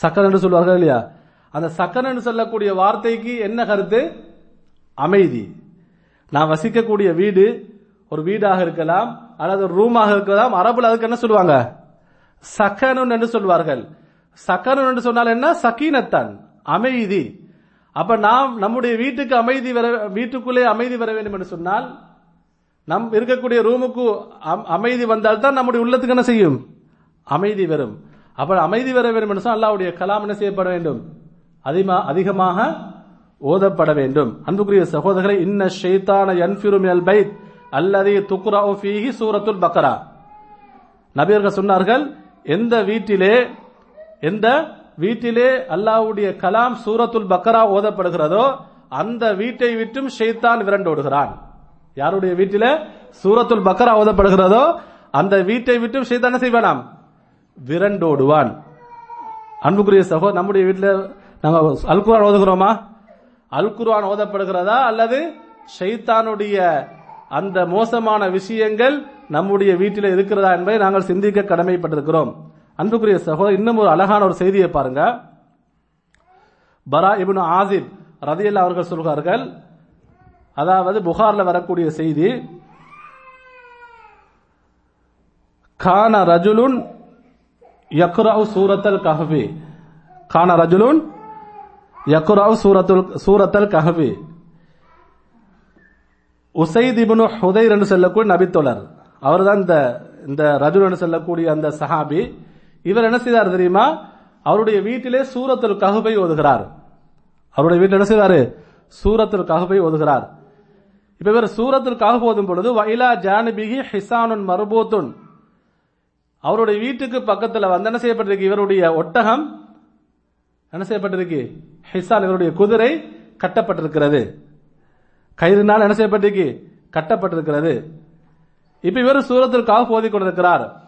[0.03, 1.11] சக்கன் என்று சொல்லுவார்கள் இல்லையா?
[1.51, 4.01] அந்த சக்கன் என்று சொல்லக்கூடிய வார்த்தைக்கு என்ன கருத்து?
[4.95, 5.45] அமைதி.
[6.31, 7.45] நான் வசிக்கக்கூடிய வீடு
[8.09, 11.77] ஒரு வீடாக இருக்கலாம் அல்லது ஒரு ரூமாக இருக்கலாம் அரபுல அதுக்கு என்ன சொல்லுவாங்க?
[12.59, 13.89] சக்கனுன் என்று சொல்வார்கள்.
[14.47, 15.53] சக்கனுன் என்று சொன்னால் என்ன?
[15.63, 17.45] சக்கீனத்தான் அமைதி.
[17.93, 21.99] அப்ப நாம் நம்முடைய வீட்டுக்கு அமைதி வர வீட்டுக்குள்ளே அமைதி வர வேண்டும் என்று சொன்னால்
[22.85, 26.67] நம் இருக்கக்கூடிய ரூமுக்கு அம்- அமைதி வந்தால் தான் நம்முடைய உள்ளத்துக்கு என்ன செய்யும்?
[27.23, 28.05] அமைதி வரும்.
[28.35, 31.13] அப்ப அமைதி வர வேண்டும் என்று சொன்னால் அல்லாவுடைய கலாம் என்ன செய்யப்பட வேண்டும்?
[31.63, 32.77] அதிகமா அதிகமாக
[33.45, 34.43] ஓதப்பட வேண்டும்.
[34.45, 37.45] அன்புக்குரிய சகோதரர்களை இன்ன ஷெய்தான என் மினல் பைத்.
[37.71, 39.93] அல்லது துக்ரா ஃபீஹி சூரத்துல் பக்ரா.
[41.17, 42.05] நபியர்கள் சொன்னார்கள்
[42.57, 43.35] எந்த வீட்டிலே
[44.21, 44.47] எந்த
[44.99, 48.45] வீட்டிலே அல்லாஹ்வுடைய கலாம் சூரத்துல் பக்ரா ஓதப்படுகிறதோ
[49.01, 51.33] அந்த வீட்டை விட்டும் ஷைத்தான் விரண்டோடுகிறான்
[51.97, 52.65] யாருடைய வீட்டில
[53.23, 54.63] சூரத்துல் பக்கரா ஓதப்படுகிறதோ
[55.11, 56.81] அந்த வீட்டை விட்டும் ஷைத்தான் செய்வானாம்?
[57.59, 58.51] விரண்டோடுவான்
[59.61, 60.91] அன்புக்குரிய சகோ நம்முடைய வீட்டில்
[61.43, 61.57] நம்ம
[61.93, 62.71] அல்குரான் ஓதுகிறோமா?
[63.53, 65.19] அல்குரான் ஓதப்படுகிறதா அல்லது
[65.79, 66.57] ஷைத்தானுடைய
[67.29, 72.35] அந்த மோசமான விஷயங்கள் நம்முடைய வீட்டில் இருக்கிறதா என்பதை நாங்கள் சிந்திக்க கடமைப்பட்டிருக்கிறோம்.
[72.77, 75.03] அன்புக்குரிய சகோதரர் இன்னும் ஒரு அழகான ஒரு செய்தியை பாருங்க.
[76.91, 77.89] பரா இபின் ஆசிப்
[78.23, 79.43] ரதியல்லா அவர்கள் சொல்கிறார்கள்
[80.55, 82.29] அதாவது புகாரில் வரக்கூடிய செய்தி
[85.77, 86.77] கான ரஜுலுன்
[87.91, 89.45] யக்ராவ் சூரத்தல் கஹவி.
[90.29, 91.01] கான ரஜுலுன்
[92.07, 94.11] யக்ராவ் சூரத்துல் சூரத்தல் கஹவி.
[96.57, 98.87] உசைத் இப்னு ஹுதைர் என்று சொல்லக்கூடிய நபித்தோழர்
[99.21, 102.35] அவர்தான் இந்த இந்த ரஜுல் என்று சொல்லக்கூடிய அந்த சஹாபி.
[102.83, 104.05] இவர் என்ன செய்தார் தெரியுமா?
[104.43, 106.69] அவருடைய வீட்டிலே சூரத்துல் கஹ்பை ஓதுகிறார்.
[107.51, 108.55] அவருடைய வீட்டில் என்ன செய்தாரு?
[109.05, 110.29] சூரத்துல் கஹ்பை ஓதுகிறார்.
[111.19, 115.15] இப்ப இவர் சூரத்துல் கஹ் ஓதும் பொழுது வைலா ஜானபிகி ஹிசானுன் மர்பூத்துன்.
[116.41, 118.41] அவருடைய வீட்டுக்கு பக்கத்தில் வந்து என்ன செய்யப்பட்டிருக்கு?
[118.41, 119.69] இவருடைய ஒட்டகம்
[120.71, 121.53] என்ன செய்யப்பட்டிருக்கு?
[121.93, 123.13] ஹிசான் இவருடைய குதிரை
[123.45, 124.46] கட்டப்பட்டிருக்கிறது.
[125.41, 126.63] கயிறுனால் என்ன செய்யப்பட்டிருக்கு
[126.93, 127.85] கட்டப்பட்டிருக்கிறது.
[128.81, 130.81] இப்ப இவர் சூரத்திற்காக காஃப் ஓதி கொண்டிருக்கிறார்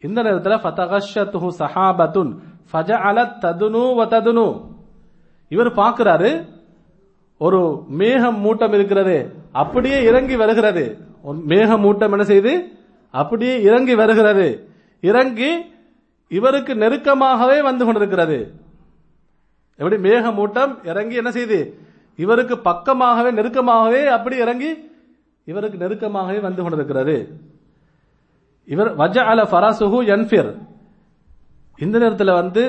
[0.00, 2.38] இந்த நேரத்தில் ஃபதகஷத்துஹு சஹாபத்துன்
[2.72, 4.64] ஃபஜஅலத் ததுனு வ ததுனு.
[5.48, 6.48] இவர் பார்க்கிறாரு
[7.38, 10.98] ஒரு மேகம் மூட்டம் இருக்கிறது அப்படியே இறங்கி வருகிறது.
[11.22, 12.72] ஒரு மேக மூட்டம் என்ன செய்து?
[13.10, 14.68] அப்படியே இறங்கி வருகிறது.
[15.00, 15.72] இறங்கி
[16.28, 18.54] இவருக்கு நெருக்கமாகவே வந்து கொண்டிருக்கிறது.
[19.76, 19.96] எப்படி?
[19.96, 21.88] மேக மூட்டம் இறங்கி என்ன செய்து?
[22.24, 24.70] இவருக்கு பக்கமாகவே நெருக்கமாகவே அப்படி இறங்கி
[25.44, 27.16] இவருக்கு நெருக்கமாகவே வந்து கொண்டிருக்கிறது.
[28.64, 30.50] இவர் வஜ அல ஃபராசுஹு யன்ஃபிர்.
[31.78, 32.64] இந்த நேரத்தில் வந்து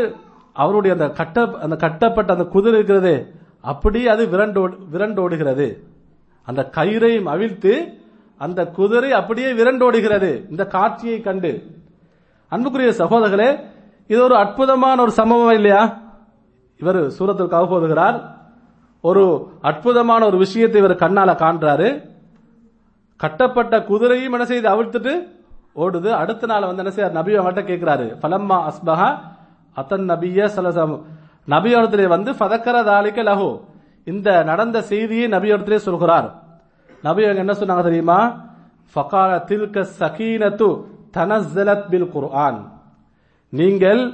[0.53, 3.13] அவருடைய அந்த கட்ட அந்த கட்டப்பட்ட அந்த குதிரை இருக்கிறது
[3.61, 4.61] அப்படியே அது விரண்டோ
[4.93, 5.67] விரண்டோடுகிறது.
[6.47, 7.73] அந்த கயிறையும் அவிழ்த்து
[8.37, 10.29] அந்த குதிரை அப்படியே விரண்டோடுகிறது.
[10.49, 11.51] இந்த காட்சியை கண்டு.
[12.51, 13.49] அன்புக்குரிய சகோதரர்களே
[14.07, 15.83] இது ஒரு அற்புதமான ஒரு சம்பவம் இல்லையா?
[16.77, 18.17] இவர் சூரத்தில் போதுகிறார்
[19.01, 22.09] ஒரு அற்புதமான ஒரு விஷயத்தை இவர் கண்ணால காண்றாரு.
[23.17, 24.69] கட்டப்பட்ட குதிரையும் என்ன செய்து?
[24.69, 25.27] அவிழ்த்துட்டு
[25.75, 26.09] ஓடுது.
[26.09, 29.09] அடுத்த நாள் வந்து என்ன செய்யார் நபி அவங்கள்ட்ட கேட்கிறாரு பலம்மா அஸ்பஹா
[29.75, 31.01] அத்தன் நபிய சலசம்.
[31.49, 33.59] நபியோடத்திலே வந்து பதக்கர தாலிக்க லஹு.
[34.03, 36.33] இந்த நடந்த செய்தியை நபியோடத்திலே சொல்கிறார்.
[37.01, 38.49] நபி அவங்க என்ன சொன்னாங்க தெரியுமா?
[38.95, 40.83] ஃபகால தில்க சகீனத்து
[41.17, 42.71] தனஸ்ஸலத் பில் குர்ஆன்.
[43.49, 44.11] நீங்கள்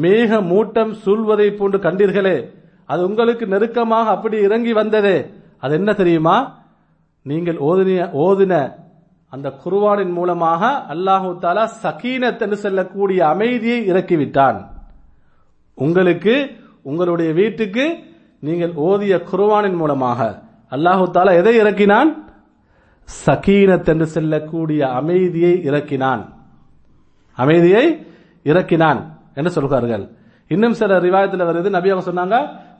[0.00, 2.62] மேக மூட்டம் சூழ்வதை போன்று கண்டீர்களே.
[2.86, 5.14] அது உங்களுக்கு நெருக்கமாக அப்படி இறங்கி வந்தது.
[5.58, 6.36] அது என்ன தெரியுமா?
[7.22, 8.54] நீங்கள் ஓதின ஓதின
[9.28, 10.62] அந்த குர்வானின் மூலமாக
[10.94, 14.58] அல்லாஹு தாலா சகீனத் என்று சொல்லக்கூடிய அமைதியை இறக்கிவிட்டான்.
[15.78, 16.34] உங்களுக்கு
[16.82, 17.84] உங்களுடைய வீட்டுக்கு
[18.38, 20.20] நீங்கள் ஓதிய குர்வானின் மூலமாக
[20.70, 22.10] அல்லாஹு தாலா எதை இறக்கினான்?
[23.26, 26.22] சகீனத் என்று செல்லக்கூடிய அமைதியை இறக்கினான்.
[27.38, 28.06] அமைதியை
[28.42, 29.00] இறக்கினான்
[29.34, 30.04] என்று சொல்கிறார்கள்.
[30.46, 32.36] இன்னும் சில ரிவாயத்தில் வருது நபி அவங்க சொன்னாங்க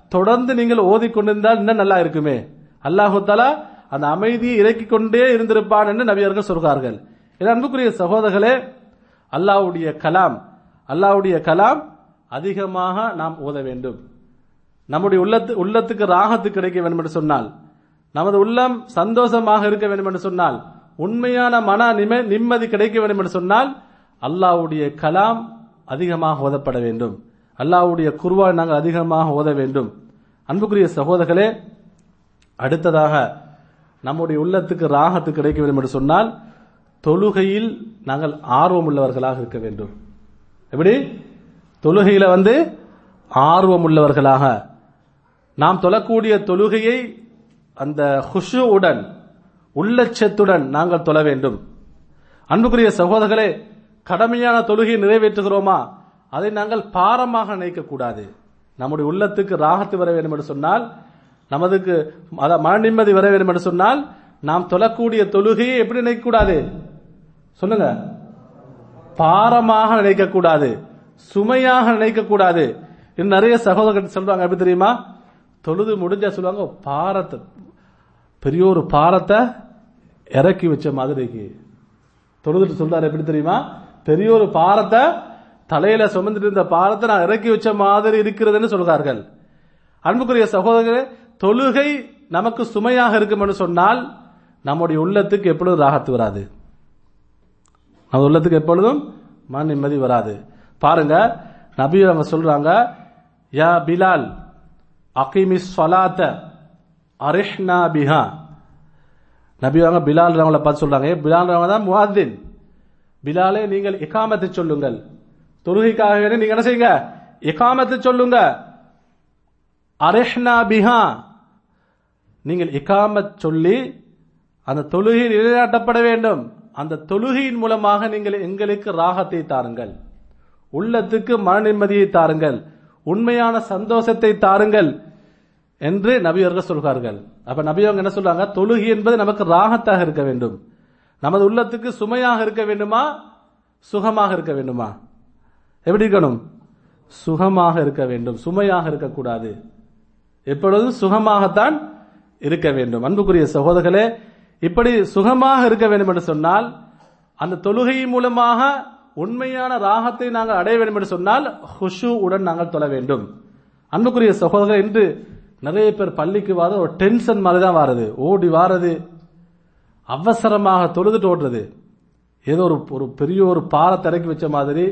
[0.08, 2.38] தொடர்ந்து நீங்கள் ஓதி கொண்டிருந்தால் இன்னும் நல்லா இருக்குமே.
[2.82, 3.58] அல்லாஹு தாலா
[3.90, 7.00] அந்த அமைதியை இறக்கிக் கொண்டே இருந்திருப்பான் என்று நபியர்கள் சொல்கிறார்கள்.
[7.38, 8.72] இது அன்புக்குரிய சகோதரர்களே
[9.32, 10.40] அல்லாவுடைய கலாம்
[10.88, 11.82] அல்லாவுடைய கலாம்
[12.28, 13.98] அதிகமாக நாம் ஓத வேண்டும்.
[14.86, 17.52] நம்முடைய உள்ளத்து உள்ளத்துக்கு ராகத்து கிடைக்க வேண்டும் என்று சொன்னால்
[18.12, 20.64] நமது உள்ளம் சந்தோஷமாக இருக்க வேண்டும் என்று சொன்னால்
[20.96, 23.76] உண்மையான மன நிம- நிம்மதி கிடைக்க வேண்டும் என்று சொன்னால்
[24.22, 25.48] அல்லாவுடைய கலாம்
[25.84, 27.22] அதிகமாக ஓதப்பட வேண்டும்.
[27.58, 29.92] அல்லாவுடைய குர்வான் நாங்கள் அதிகமாக ஓத வேண்டும்.
[30.44, 31.56] அன்புக்குரிய சகோதரர்களே
[32.56, 33.42] அடுத்ததாக
[34.00, 36.38] நம்முடைய உள்ளத்துக்கு ராகத்து கிடைக்க வேண்டும் என்று சொன்னால்
[37.06, 39.90] தொழுகையில் நாங்கள் ஆர்வம் உள்ளவர்களாக இருக்க வேண்டும்.
[40.70, 41.22] எப்படி?
[41.82, 42.78] தொழுகையில வந்து
[43.28, 44.72] ஆர்வம் உள்ளவர்களாக
[45.54, 47.22] நாம் தொழக்கூடிய தொழுகையை
[47.74, 49.12] அந்த ஹுஷுவுடன்
[49.76, 51.60] உள்ளச்சத்துடன் நாங்கள் தொழ வேண்டும்.
[52.46, 53.62] அன்புக்குரிய சகோதரர்களே
[54.02, 56.02] கடமையான தொழுகையை நிறைவேற்றுகிறோமா?
[56.36, 58.24] அதை நாங்கள் பாரமாக நினைக்கக்கூடாது.
[58.80, 60.84] நம்முடைய உள்ளத்துக்கு ராகத்து வர வேண்டும் என்று சொன்னால்
[61.52, 61.94] நமதுக்கு
[62.64, 64.00] மன நிம்மதி வர வேண்டும் என்று சொன்னால்
[64.48, 66.56] நாம் தொழக்கூடிய தொழுகையை எப்படி நினைக்கக்கூடாது?
[67.60, 67.88] சொல்லுங்க.
[69.20, 70.70] பாரமாக நினைக்கக்கூடாது.
[71.32, 72.64] சுமையாக நினைக்கக்கூடாது.
[73.18, 74.90] இன்னும் நிறைய சகோதரர்கள் சொல்றாங்க எப்படி தெரியுமா?
[75.64, 77.38] தொழுது முடிஞ்சா சொல்லுவாங்க பாரத்தை
[78.42, 79.38] பெரிய ஒரு பாரத்தை
[80.38, 81.44] இறக்கி வச்ச மாதிரிக்கு.
[82.44, 83.56] தொழுதுட்டு சொல்றாரு எப்படி தெரியுமா?
[84.08, 85.02] பெரிய ஒரு பாரத்தை
[85.70, 89.20] தலையில சுமந்துட்டு இருந்த பாரத்தை நான் இறக்கி வச்ச மாதிரி இருக்கிறதுன்னு சொல்கிறார்கள்
[90.04, 91.02] அன்புக்குரிய சகோதரர்களே
[91.42, 91.88] தொழுகை
[92.36, 94.00] நமக்கு சுமையாக இருக்கும் என்று சொன்னால்
[94.64, 96.42] நம்முடைய உள்ளத்துக்கு எப்பொழுதும் ராகத்து வராது.
[98.12, 99.00] நம்ம உள்ளத்துக்கு எப்பொழுதும்
[99.52, 100.34] மன நிம்மதி வராது.
[100.82, 101.14] பாருங்க
[101.80, 102.70] நபி அவங்க சொல்றாங்க
[103.52, 104.26] யா பிலால்
[105.16, 106.20] அகிமி சொலாத்த
[107.20, 108.22] அரிஹ்னா பிஹா.
[109.62, 112.32] நபி அவங்க பிலால் அவங்கள பார்த்து சொல்றாங்க பிலால் அவங்க தான் முவாத்தின்
[113.24, 114.96] பிலாலே நீங்கள் இகாமத்தை சொல்லுங்கள்.
[115.64, 117.12] தொழுகைக்காக வேண்டி நீங்க என்ன செய்யுங்க?
[117.40, 118.64] இகாமத்தை சொல்லுங்க.
[120.04, 121.24] அரஹ்னா பிஹா.
[122.42, 124.04] நீங்கள் இகாமத் சொல்லி
[124.62, 126.52] அந்த தொழுகை நிலைநாட்டப்பட வேண்டும்.
[126.72, 129.92] அந்த தொழுகையின் மூலமாக நீங்கள் எங்களுக்கு ராகத்தை தாருங்கள்.
[130.72, 132.62] உள்ளத்துக்கு மன நிம்மதியை தாருங்கள்.
[133.02, 135.02] உண்மையான சந்தோஷத்தை தாருங்கள்
[135.78, 138.46] என்று நபியர்கள் சொல்கிறார்கள் அப்ப நபியவங்க என்ன சொல்றாங்க?
[138.54, 140.62] தொழுகி என்பது நமக்கு ராகத்தாக இருக்க வேண்டும்.
[141.20, 143.32] நமது உள்ளத்துக்கு சுமையாக இருக்க வேண்டுமா?
[143.78, 144.96] சுகமாக இருக்க வேண்டுமா?
[145.86, 146.38] எப்படி இருக்கணும்?
[147.24, 148.36] சுகமாக இருக்க வேண்டும்.
[148.44, 149.50] சுமையாக இருக்கக்கூடாது.
[150.52, 151.76] எப்பொழுதும் சுகமாகத்தான்
[152.48, 153.04] இருக்க வேண்டும்.
[153.08, 154.04] அன்புக்குரிய சகோதரர்களே
[154.68, 156.66] இப்படி சுகமாக இருக்க வேண்டும் என்று சொன்னால்
[157.40, 158.60] அந்த தொழுகை மூலமாக
[159.22, 163.24] உண்மையான ராகத்தை நாங்கள் அடைய வேண்டும் என்று சொன்னால் ஹுஷு உடன் நாங்கள் தொழ வேண்டும்.
[163.92, 165.04] அன்புக்குரிய சகோதரர்கள் இன்று
[165.66, 168.06] நிறைய பேர் பள்ளிக்கு வாத ஒரு டென்ஷன் மாதிரி தான் வாரது.
[168.28, 168.92] ஓடி வாரது
[170.08, 171.62] அவசரமாக தொழுதுட்டு ஓடுறது.
[172.46, 174.84] ஏதோ ஒரு ஒரு பெரிய ஒரு பாறை திறக்கி வச்ச மாதிரி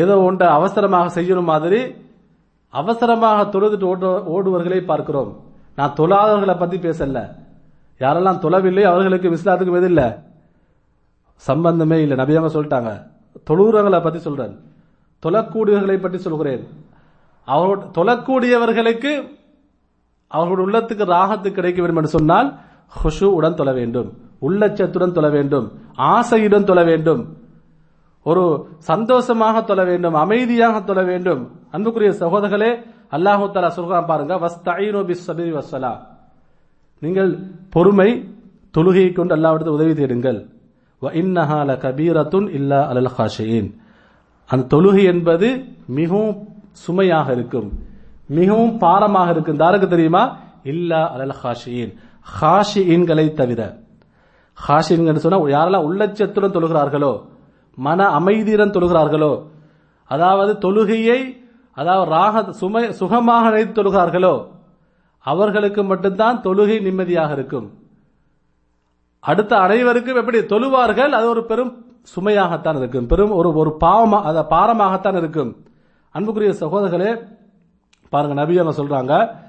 [0.00, 1.80] ஏதோ ஒன்றை அவசரமாக செய்யணும் மாதிரி
[2.68, 5.30] அவசரமாக தொழுதுட்டு ஓடு ஓடுவர்களை பார்க்கிறோம்.
[5.76, 7.20] நான் தொழாதவர்களை பத்தி பேசல.
[8.00, 10.08] யாரெல்லாம் தொழவில்லை அவர்களுக்கு இஸ்லாத்துக்கும் எது இல்லை.
[11.48, 12.16] சம்பந்தமே இல்லை.
[12.16, 12.90] நபியாம சொல்லிட்டாங்க.
[13.50, 14.54] தொழுகிறவங்களை பத்தி சொல்றேன்.
[15.22, 16.64] தொழக்கூடியவர்களை பற்றி சொல்கிறேன்.
[17.46, 19.12] அவரோட தொழக்கூடியவர்களுக்கு
[20.34, 22.48] அவர்களுடைய உள்ளத்துக்கு ராகத்து கிடைக்க வேண்டும் என்று சொன்னால்
[22.98, 24.08] ஹுஷு உடன் தொழ வேண்டும்.
[24.46, 25.66] உள்ளச்சத்துடன் தொழ வேண்டும்.
[26.12, 27.22] ஆசையுடன் தொழ வேண்டும்.
[28.30, 28.42] ஒரு
[28.90, 31.42] சந்தோஷமாக தொழ வேண்டும் அமைதியாக தொழ வேண்டும்.
[31.74, 32.70] அன்புக்குரிய சகோதரர்களே
[33.16, 35.00] அல்லாஹு தலா சொல்றான் பாருங்க வஸ்தஈனு
[35.56, 35.92] வஸ்ஸலா
[37.02, 37.30] நீங்கள்
[37.74, 38.10] பொறுமை
[38.74, 40.40] தொழுகையை கொண்டு அல்லாவிடத்தில் உதவி தேடுங்கள்.
[41.02, 41.06] வ
[41.84, 43.68] கபீரத்துன் இல்லா அலல் ஹாஷியின்
[44.50, 45.48] அந்த தொழுகை என்பது
[45.98, 46.34] மிகவும்
[46.84, 47.68] சுமையாக இருக்கும்
[48.38, 49.60] மிகவும் பாரமாக இருக்கும்.
[49.62, 50.24] தாருக்கு தெரியுமா?
[50.72, 51.92] இல்லா அலல் ஹாஷியின்
[52.38, 53.60] ஹாஷியின்களை தவிர
[54.58, 57.12] ஹாஷியின் சொன்னா யாரெல்லாம் உள்ளச்சத்துடன் தொழுகிறார்களோ
[57.76, 59.46] மன அமைதியுடன் தொழுகிறார்களோ?
[60.04, 64.46] அதாவது தொழுகையை அதாவது ராக சுமை சுகமாக நினைத்து தொழுகிறார்களோ?
[65.20, 67.72] அவர்களுக்கு மட்டும்தான் தொழுகை நிம்மதியாக இருக்கும்.
[69.20, 70.38] அடுத்த அனைவருக்கும் எப்படி?
[70.38, 71.84] தொழுவார்கள் அது ஒரு பெரும்
[72.16, 73.06] சுமையாகத்தான் இருக்கும்.
[73.06, 75.56] பெரும் ஒரு ஒரு பாவமாக அத பாரமாகத்தான் இருக்கும்.
[76.10, 77.28] அன்புக்குரிய சகோதரர்களே
[78.08, 79.42] பாருங்க நபி அவங்க சொல்றாங்க?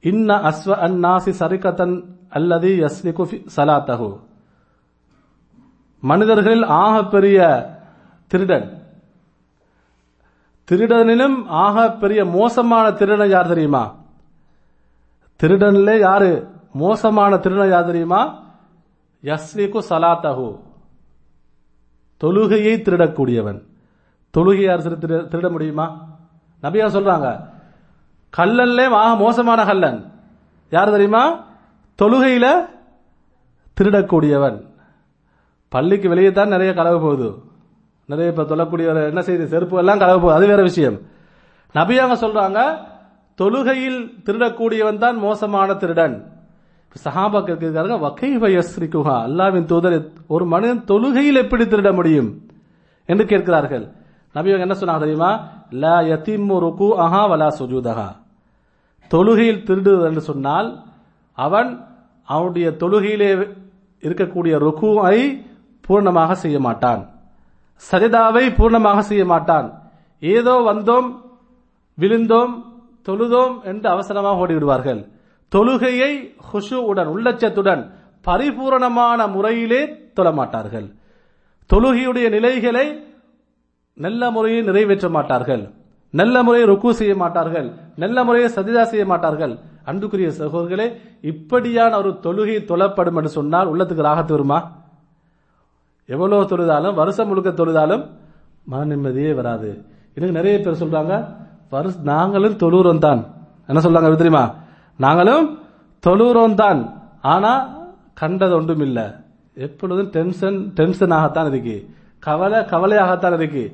[0.00, 4.18] இன்ன அஸ்வ அந்நாசி சரிகத்தன் அல்லது யஸ்லிகு சலாத்தகு
[6.02, 7.66] மனிதர்களில் மனிதர்களில் ஆகப்பெரிய
[8.26, 8.82] திருடன்.
[10.70, 13.94] திருடனிலும் ஆக பெரிய மோசமான திருடன் யார் தெரியுமா?
[15.42, 16.48] திருடன்ல யாரு?
[16.72, 18.42] மோசமான திருடன் யார் தெரியுமா?
[19.22, 20.58] யஸ்ரிகு சலாத்தஹு.
[22.24, 23.62] தொழுகையை திருடக்கூடியவன்.
[24.36, 26.06] தொழுகை யார் திருட முடியுமா?
[26.62, 27.48] நபியா சொல்றாங்க.
[28.36, 30.12] கல்லன்லே ஆக மோசமான கல்லன்.
[30.70, 31.44] யார் தெரியுமா?
[32.02, 32.68] தொழுகையில
[33.80, 34.70] திருடக்கூடியவன்.
[35.74, 37.28] பள்ளிக்கு வெளியே தான் நிறைய களவு போகுது.
[38.08, 40.36] நிறைய இப்ப தொல்லக்கூடிய என்ன செய்து செருப்பு எல்லாம் களவு போகுது.
[40.38, 40.96] அது வேற விஷயம்.
[41.74, 42.60] நபியாங்க சொல்றாங்க
[43.38, 46.16] தொழுகையில் திருடக்கூடியவன் தான் மோசமான திருடன்.
[47.04, 49.96] சஹாபா கேட்கிறாங்க வகைவ யஸ்ரிகுஹா அல்லாவின் தூதர்
[50.34, 52.28] ஒரு மனிதன் தொழுகையில் எப்படி திருட முடியும்?
[53.08, 53.84] என்று கேட்கிறார்கள்.
[54.34, 55.30] நபியவங்க என்ன சொன்னாங்க தெரியுமா?
[55.82, 58.08] லா யதிம்மு ருக்கு அஹா வலா சுஜூதஹா.
[59.10, 60.68] தொழுகையில் திருடுவது என்று சொன்னால்
[61.38, 61.70] அவன்
[62.28, 63.30] அவனுடைய தொழுகையிலே
[64.02, 65.18] இருக்கக்கூடிய ருக்குவை
[65.86, 67.02] பூர்ணமாக செய்ய மாட்டான்.
[67.90, 69.66] சஜிதாவை பூர்ணமாக செய்ய மாட்டான்.
[70.22, 71.08] ஏதோ வந்தோம்
[71.98, 72.52] விழுந்தோம்
[73.06, 75.00] தொழுதோம் என்று அவசரமாக ஓடிவிடுவார்கள்.
[75.52, 76.12] தொழுகையை
[76.48, 77.82] ஹுஷுவுடன் உள்ளச்சத்துடன்
[78.26, 79.80] பரிபூரணமான முறையிலே
[80.16, 80.86] தொழமாட்டார்கள்.
[81.70, 82.86] தொழுகையுடைய நிலைகளை
[84.04, 85.62] நல்ல முறையில் நிறைவேற்ற மாட்டார்கள்.
[86.20, 87.68] நல்ல முறையை ருக்கு செய்ய மாட்டார்கள்.
[88.02, 89.54] நல்ல முறையை சதிதா செய்ய மாட்டார்கள்.
[89.90, 90.86] அன்புக்குரிய சகோதரர்களே
[91.32, 94.58] இப்படியான ஒரு தொழுகை தொழப்படும் என்று சொன்னால் உள்ளத்துக்கு ராகத்து வருமா?
[96.12, 98.06] எவ்வளவு தொழுதாலும் வருஷம் முழுக்க தொழுதாலும்
[98.64, 99.84] மன நிம்மதியே வராது.
[100.14, 101.12] எனக்கு நிறைய பேர் சொல்றாங்க
[102.02, 103.20] நாங்களும் தொழுறோம் தான்.
[103.66, 104.54] என்ன சொல்றாங்க தெரியுமா?
[104.96, 105.58] நாங்களும்
[106.06, 106.80] தொழுறோம் தான்.
[107.22, 107.52] ஆனா
[108.14, 109.04] கண்டது ஒன்றும் இல்லை.
[109.54, 111.76] எப்பொழுதும் டென்ஷன் டென்ஷன் ஆகத்தான் இருக்கு.
[112.18, 113.64] கவலை கவலையாகத்தான் இருக்கு.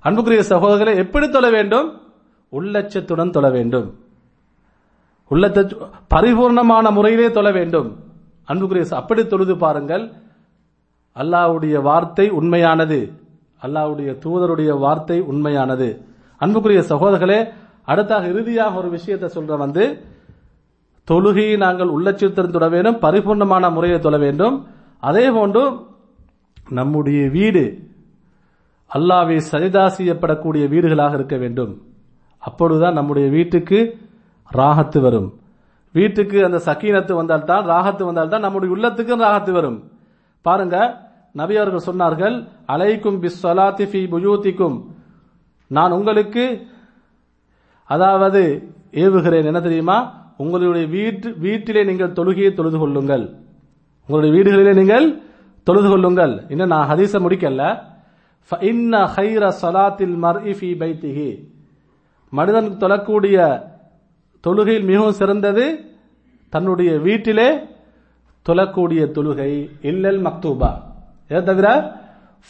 [0.00, 2.00] அன்புக்குரிய சகோதரர்களை எப்படி தொழ வேண்டும்?
[2.52, 3.88] உள்ளச்சத்துடன் தொழ வேண்டும்.
[5.28, 5.62] உள்ளத்தை
[6.14, 7.96] பரிபூர்ணமான முறையிலே தொழ வேண்டும்.
[8.44, 10.12] அன்புக்குரிய அப்படி தொழுது பாருங்கள்.
[11.16, 13.12] அல்லாஹ்வுடைய வார்த்தை உண்மையானது.
[13.62, 16.06] அல்லாவுடைய தூதருடைய வார்த்தை உண்மையானது.
[16.38, 17.52] அன்புக்குரிய சகோதரர்களே
[17.84, 20.04] அடுத்தாக இறுதியாக ஒரு விஷயத்தை சொல்ற வந்து
[21.10, 24.66] தொழுகையை நாங்கள் உள்ளச்சித்திரம் தொட வேண்டும் பரிபூர்ணமான முறையை தொழ வேண்டும்.
[25.00, 25.76] அதே போன்று
[26.68, 27.90] நம்முடைய வீடு
[28.94, 31.82] அல்லாவை சரிதா செய்யப்படக்கூடிய வீடுகளாக இருக்க வேண்டும்.
[32.38, 33.98] அப்பொழுதுதான் நம்முடைய வீட்டுக்கு
[34.52, 35.40] ராகத்து வரும்.
[35.92, 39.91] வீட்டுக்கு அந்த சக்கீனத்து வந்தால்தான் ராகத்து வந்தால்தான் நம்முடைய உள்ளத்துக்கும் ராகத்து வரும்.
[40.42, 40.76] பாருங்க
[41.38, 42.36] நபியவர்கள் சொன்னார்கள்
[42.66, 44.76] அலைக்கும் பிஸ்வலாத்தி ஃபி புயூத்திக்கும்.
[45.66, 46.44] நான் உங்களுக்கு
[47.84, 50.20] அதாவது ஏவுகிறேன் என்ன தெரியுமா?
[50.36, 53.24] உங்களுடைய வீட்டு வீட்டிலே நீங்கள் தொழுகையை தொழுது கொள்ளுங்கள்.
[54.08, 55.06] உங்களுடைய வீடுகளிலே நீங்கள்
[55.62, 56.34] தொழுது கொள்ளுங்கள்.
[56.48, 57.62] இன்னும் நான் ஹதீச முடிக்கல.
[62.28, 63.36] மனிதன் தொழக்கூடிய
[64.44, 65.64] தொழுகையில் மிகவும் சிறந்தது
[66.48, 67.48] தன்னுடைய வீட்டிலே
[68.48, 70.82] தொழக்கூடிய தொழுகை இல்லல் மக்தூபா.
[71.28, 71.92] இதை தவிர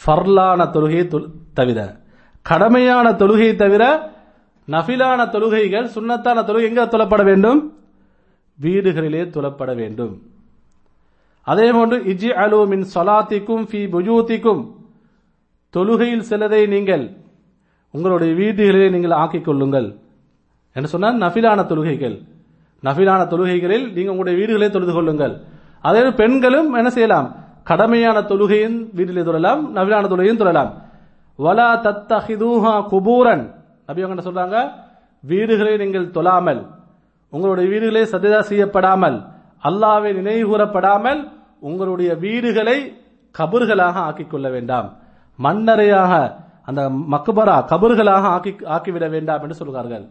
[0.05, 1.99] ஃபர்லான தொழுகையை தொழு- தவிர.
[2.49, 4.11] கடமையான தொழுகையை தவிர
[4.67, 7.77] நஃபிலான தொழுகைகள் சுன்னத்தான தொழுகை எங்க தொழப்பட வேண்டும்?
[8.61, 10.21] வீடுகளிலே தொழப்பட வேண்டும்.
[11.41, 14.75] அதே போன்று இஜி அலு மின் சொலாத்திக்கும் ஃபி புஜூத்திக்கும்.
[15.73, 17.17] தொழுகையில் சிலதை நீங்கள்
[17.91, 19.95] உங்களுடைய வீடுகளிலே நீங்கள் ஆக்கிக் கொள்ளுங்கள்.
[20.73, 22.23] என்று சொன்னால் நஃபிலான தொழுகைகள்.
[22.83, 25.41] நஃபிலான தொழுகைகளில் நீங்கள் உங்களுடைய வீடுகளே தொழுது கொள்ளுங்கள்.
[25.87, 27.27] அதே பெண்களும் என்ன செய்யலாம்?
[27.69, 30.71] கடமையான தொழுகையும் வீட்டிலே தொழலாம் நவிலான தொழுகையும் தொழலாம்.
[31.39, 33.43] வலா தத்தஹிதூஹா குபூரன்.
[33.87, 34.57] அப்படி அவங்க என்ன சொல்றாங்க?
[35.23, 36.61] வீடுகளை நீங்கள் தொழாமல்
[37.33, 39.17] உங்களுடைய வீடுகளே சதிதா செய்யப்படாமல்
[39.67, 41.21] அல்லாவை நினைவுகூறப்படாமல்
[41.69, 42.77] உங்களுடைய வீடுகளை
[43.35, 44.87] கபர்களாக ஆக்கிக் கொள்ள வேண்டாம்.
[45.39, 46.11] மண்ணறையாக
[46.69, 46.81] அந்த
[47.13, 50.05] மக்பரா கபர்களாக ஆக்கி ஆக்கிவிட வேண்டாம் என்று சொல்கிறார்கள்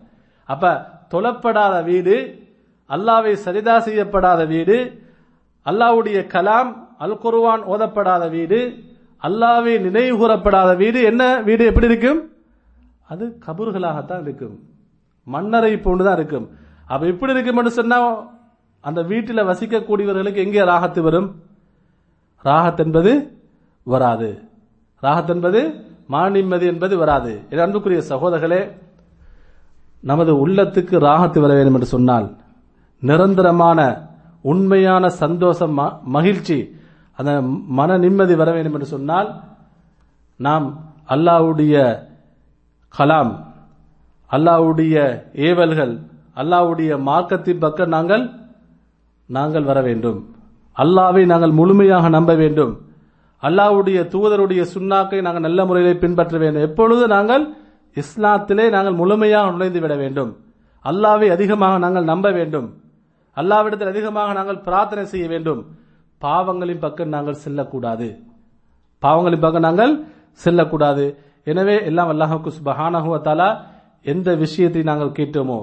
[0.48, 0.72] அப்ப
[1.12, 2.16] தொழப்படாத வீடு
[2.90, 4.76] அல்லாவை சரிதா செய்யப்படாத வீடு
[5.66, 8.74] அல்லாவுடைய கலாம் அல் குருவான் ஓதப்படாத வீடு
[9.22, 11.02] அல்லாவை நினைவு கூறப்படாத வீடு.
[11.02, 11.64] என்ன வீடு?
[11.66, 12.30] எப்படி இருக்கும்?
[13.08, 14.58] அது கபூர்களாகத்தான் இருக்கும்.
[15.32, 16.50] மண்ணறை போன்றுதான் இருக்கும்.
[16.86, 18.26] அப்ப எப்படி இருக்கும் சொன்னா
[18.80, 21.42] அந்த வீட்டில் வசிக்கக்கூடியவர்களுக்கு எங்கே ராகத்து வரும்?
[22.44, 23.38] ராகத் என்பது
[23.82, 24.42] வராது.
[25.02, 25.74] ராகத் என்பது
[26.10, 27.40] மாநிம்மதி என்பது வராது.
[27.50, 28.70] என் அன்புக்குரிய சகோதரர்களே
[30.00, 32.36] நமது உள்ளத்துக்கு ராகத்து வர வேண்டும் என்று சொன்னால்
[33.00, 34.10] நிரந்தரமான
[34.42, 36.76] உண்மையான சந்தோஷம் ம- மகிழ்ச்சி
[37.16, 39.40] அந்த மன நிம்மதி வர வேண்டும் என்று சொன்னால்
[40.36, 41.98] நாம் அல்லாஹ்வுடைய
[42.98, 43.44] கலாம்
[44.30, 48.30] அல்லாஹ்வுடைய ஏவல்கள் அல்லாஹ்வுடைய மார்க்கத்தின் பக்கம் நாங்கள்
[49.26, 50.34] நாங்கள் வர வேண்டும்.
[50.76, 52.80] அல்லாவை நாங்கள் முழுமையாக நம்ப வேண்டும்.
[53.42, 56.62] அல்லாவுடைய தூதருடைய சுண்ணாக்கை நாங்கள் நல்ல முறையில் பின்பற்ற வேண்டும்.
[56.62, 57.54] எப்பொழுது நாங்கள்
[57.94, 60.36] இஸ்லாத்திலே நாங்கள் முழுமையாக நுழைந்து விட வேண்டும்.
[60.84, 62.81] அல்லாவை அதிகமாக நாங்கள் நம்ப வேண்டும்.
[63.36, 65.62] அல்லாவிடத்தில் அதிகமாக நாங்கள் பிரார்த்தனை செய்ய வேண்டும்.
[66.22, 68.08] பாவங்களின் பக்கம் நாங்கள் செல்லக்கூடாது.
[69.02, 69.94] பாவங்களின் பக்கம் நாங்கள்
[70.40, 71.04] செல்லக்கூடாது.
[71.46, 73.10] எனவே எல்லாம் அல்லாஹுக்கு சுபஹானஹு
[74.06, 75.60] எந்த விஷயத்தை நாங்கள் கேட்டோமோ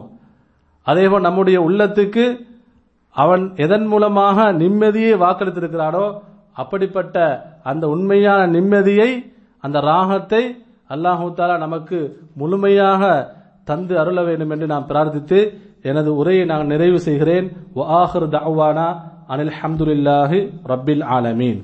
[0.87, 2.25] அதேபோல் நம்முடைய உள்ளத்துக்கு
[3.15, 6.05] அவன் எதன் மூலமாக நிம்மதியை வாக்களித்திருக்கிறானோ
[6.61, 7.15] அப்படிப்பட்ட
[7.63, 9.09] அந்த உண்மையான நிம்மதியை
[9.63, 10.43] அந்த ராகத்தை
[10.89, 11.97] அல்லாஹு தாலா நமக்கு
[12.35, 13.01] முழுமையாக
[13.63, 15.39] தந்து அருள வேண்டும் என்று நாம் பிரார்த்தித்து
[15.81, 17.47] எனது உரையை நான் நிறைவு செய்கிறேன்.
[17.75, 18.87] வ ஆஹிரு தஅவானா
[19.27, 21.59] அனில் ஹம்துலில்லாஹி ரப்பில் ஆலமீன்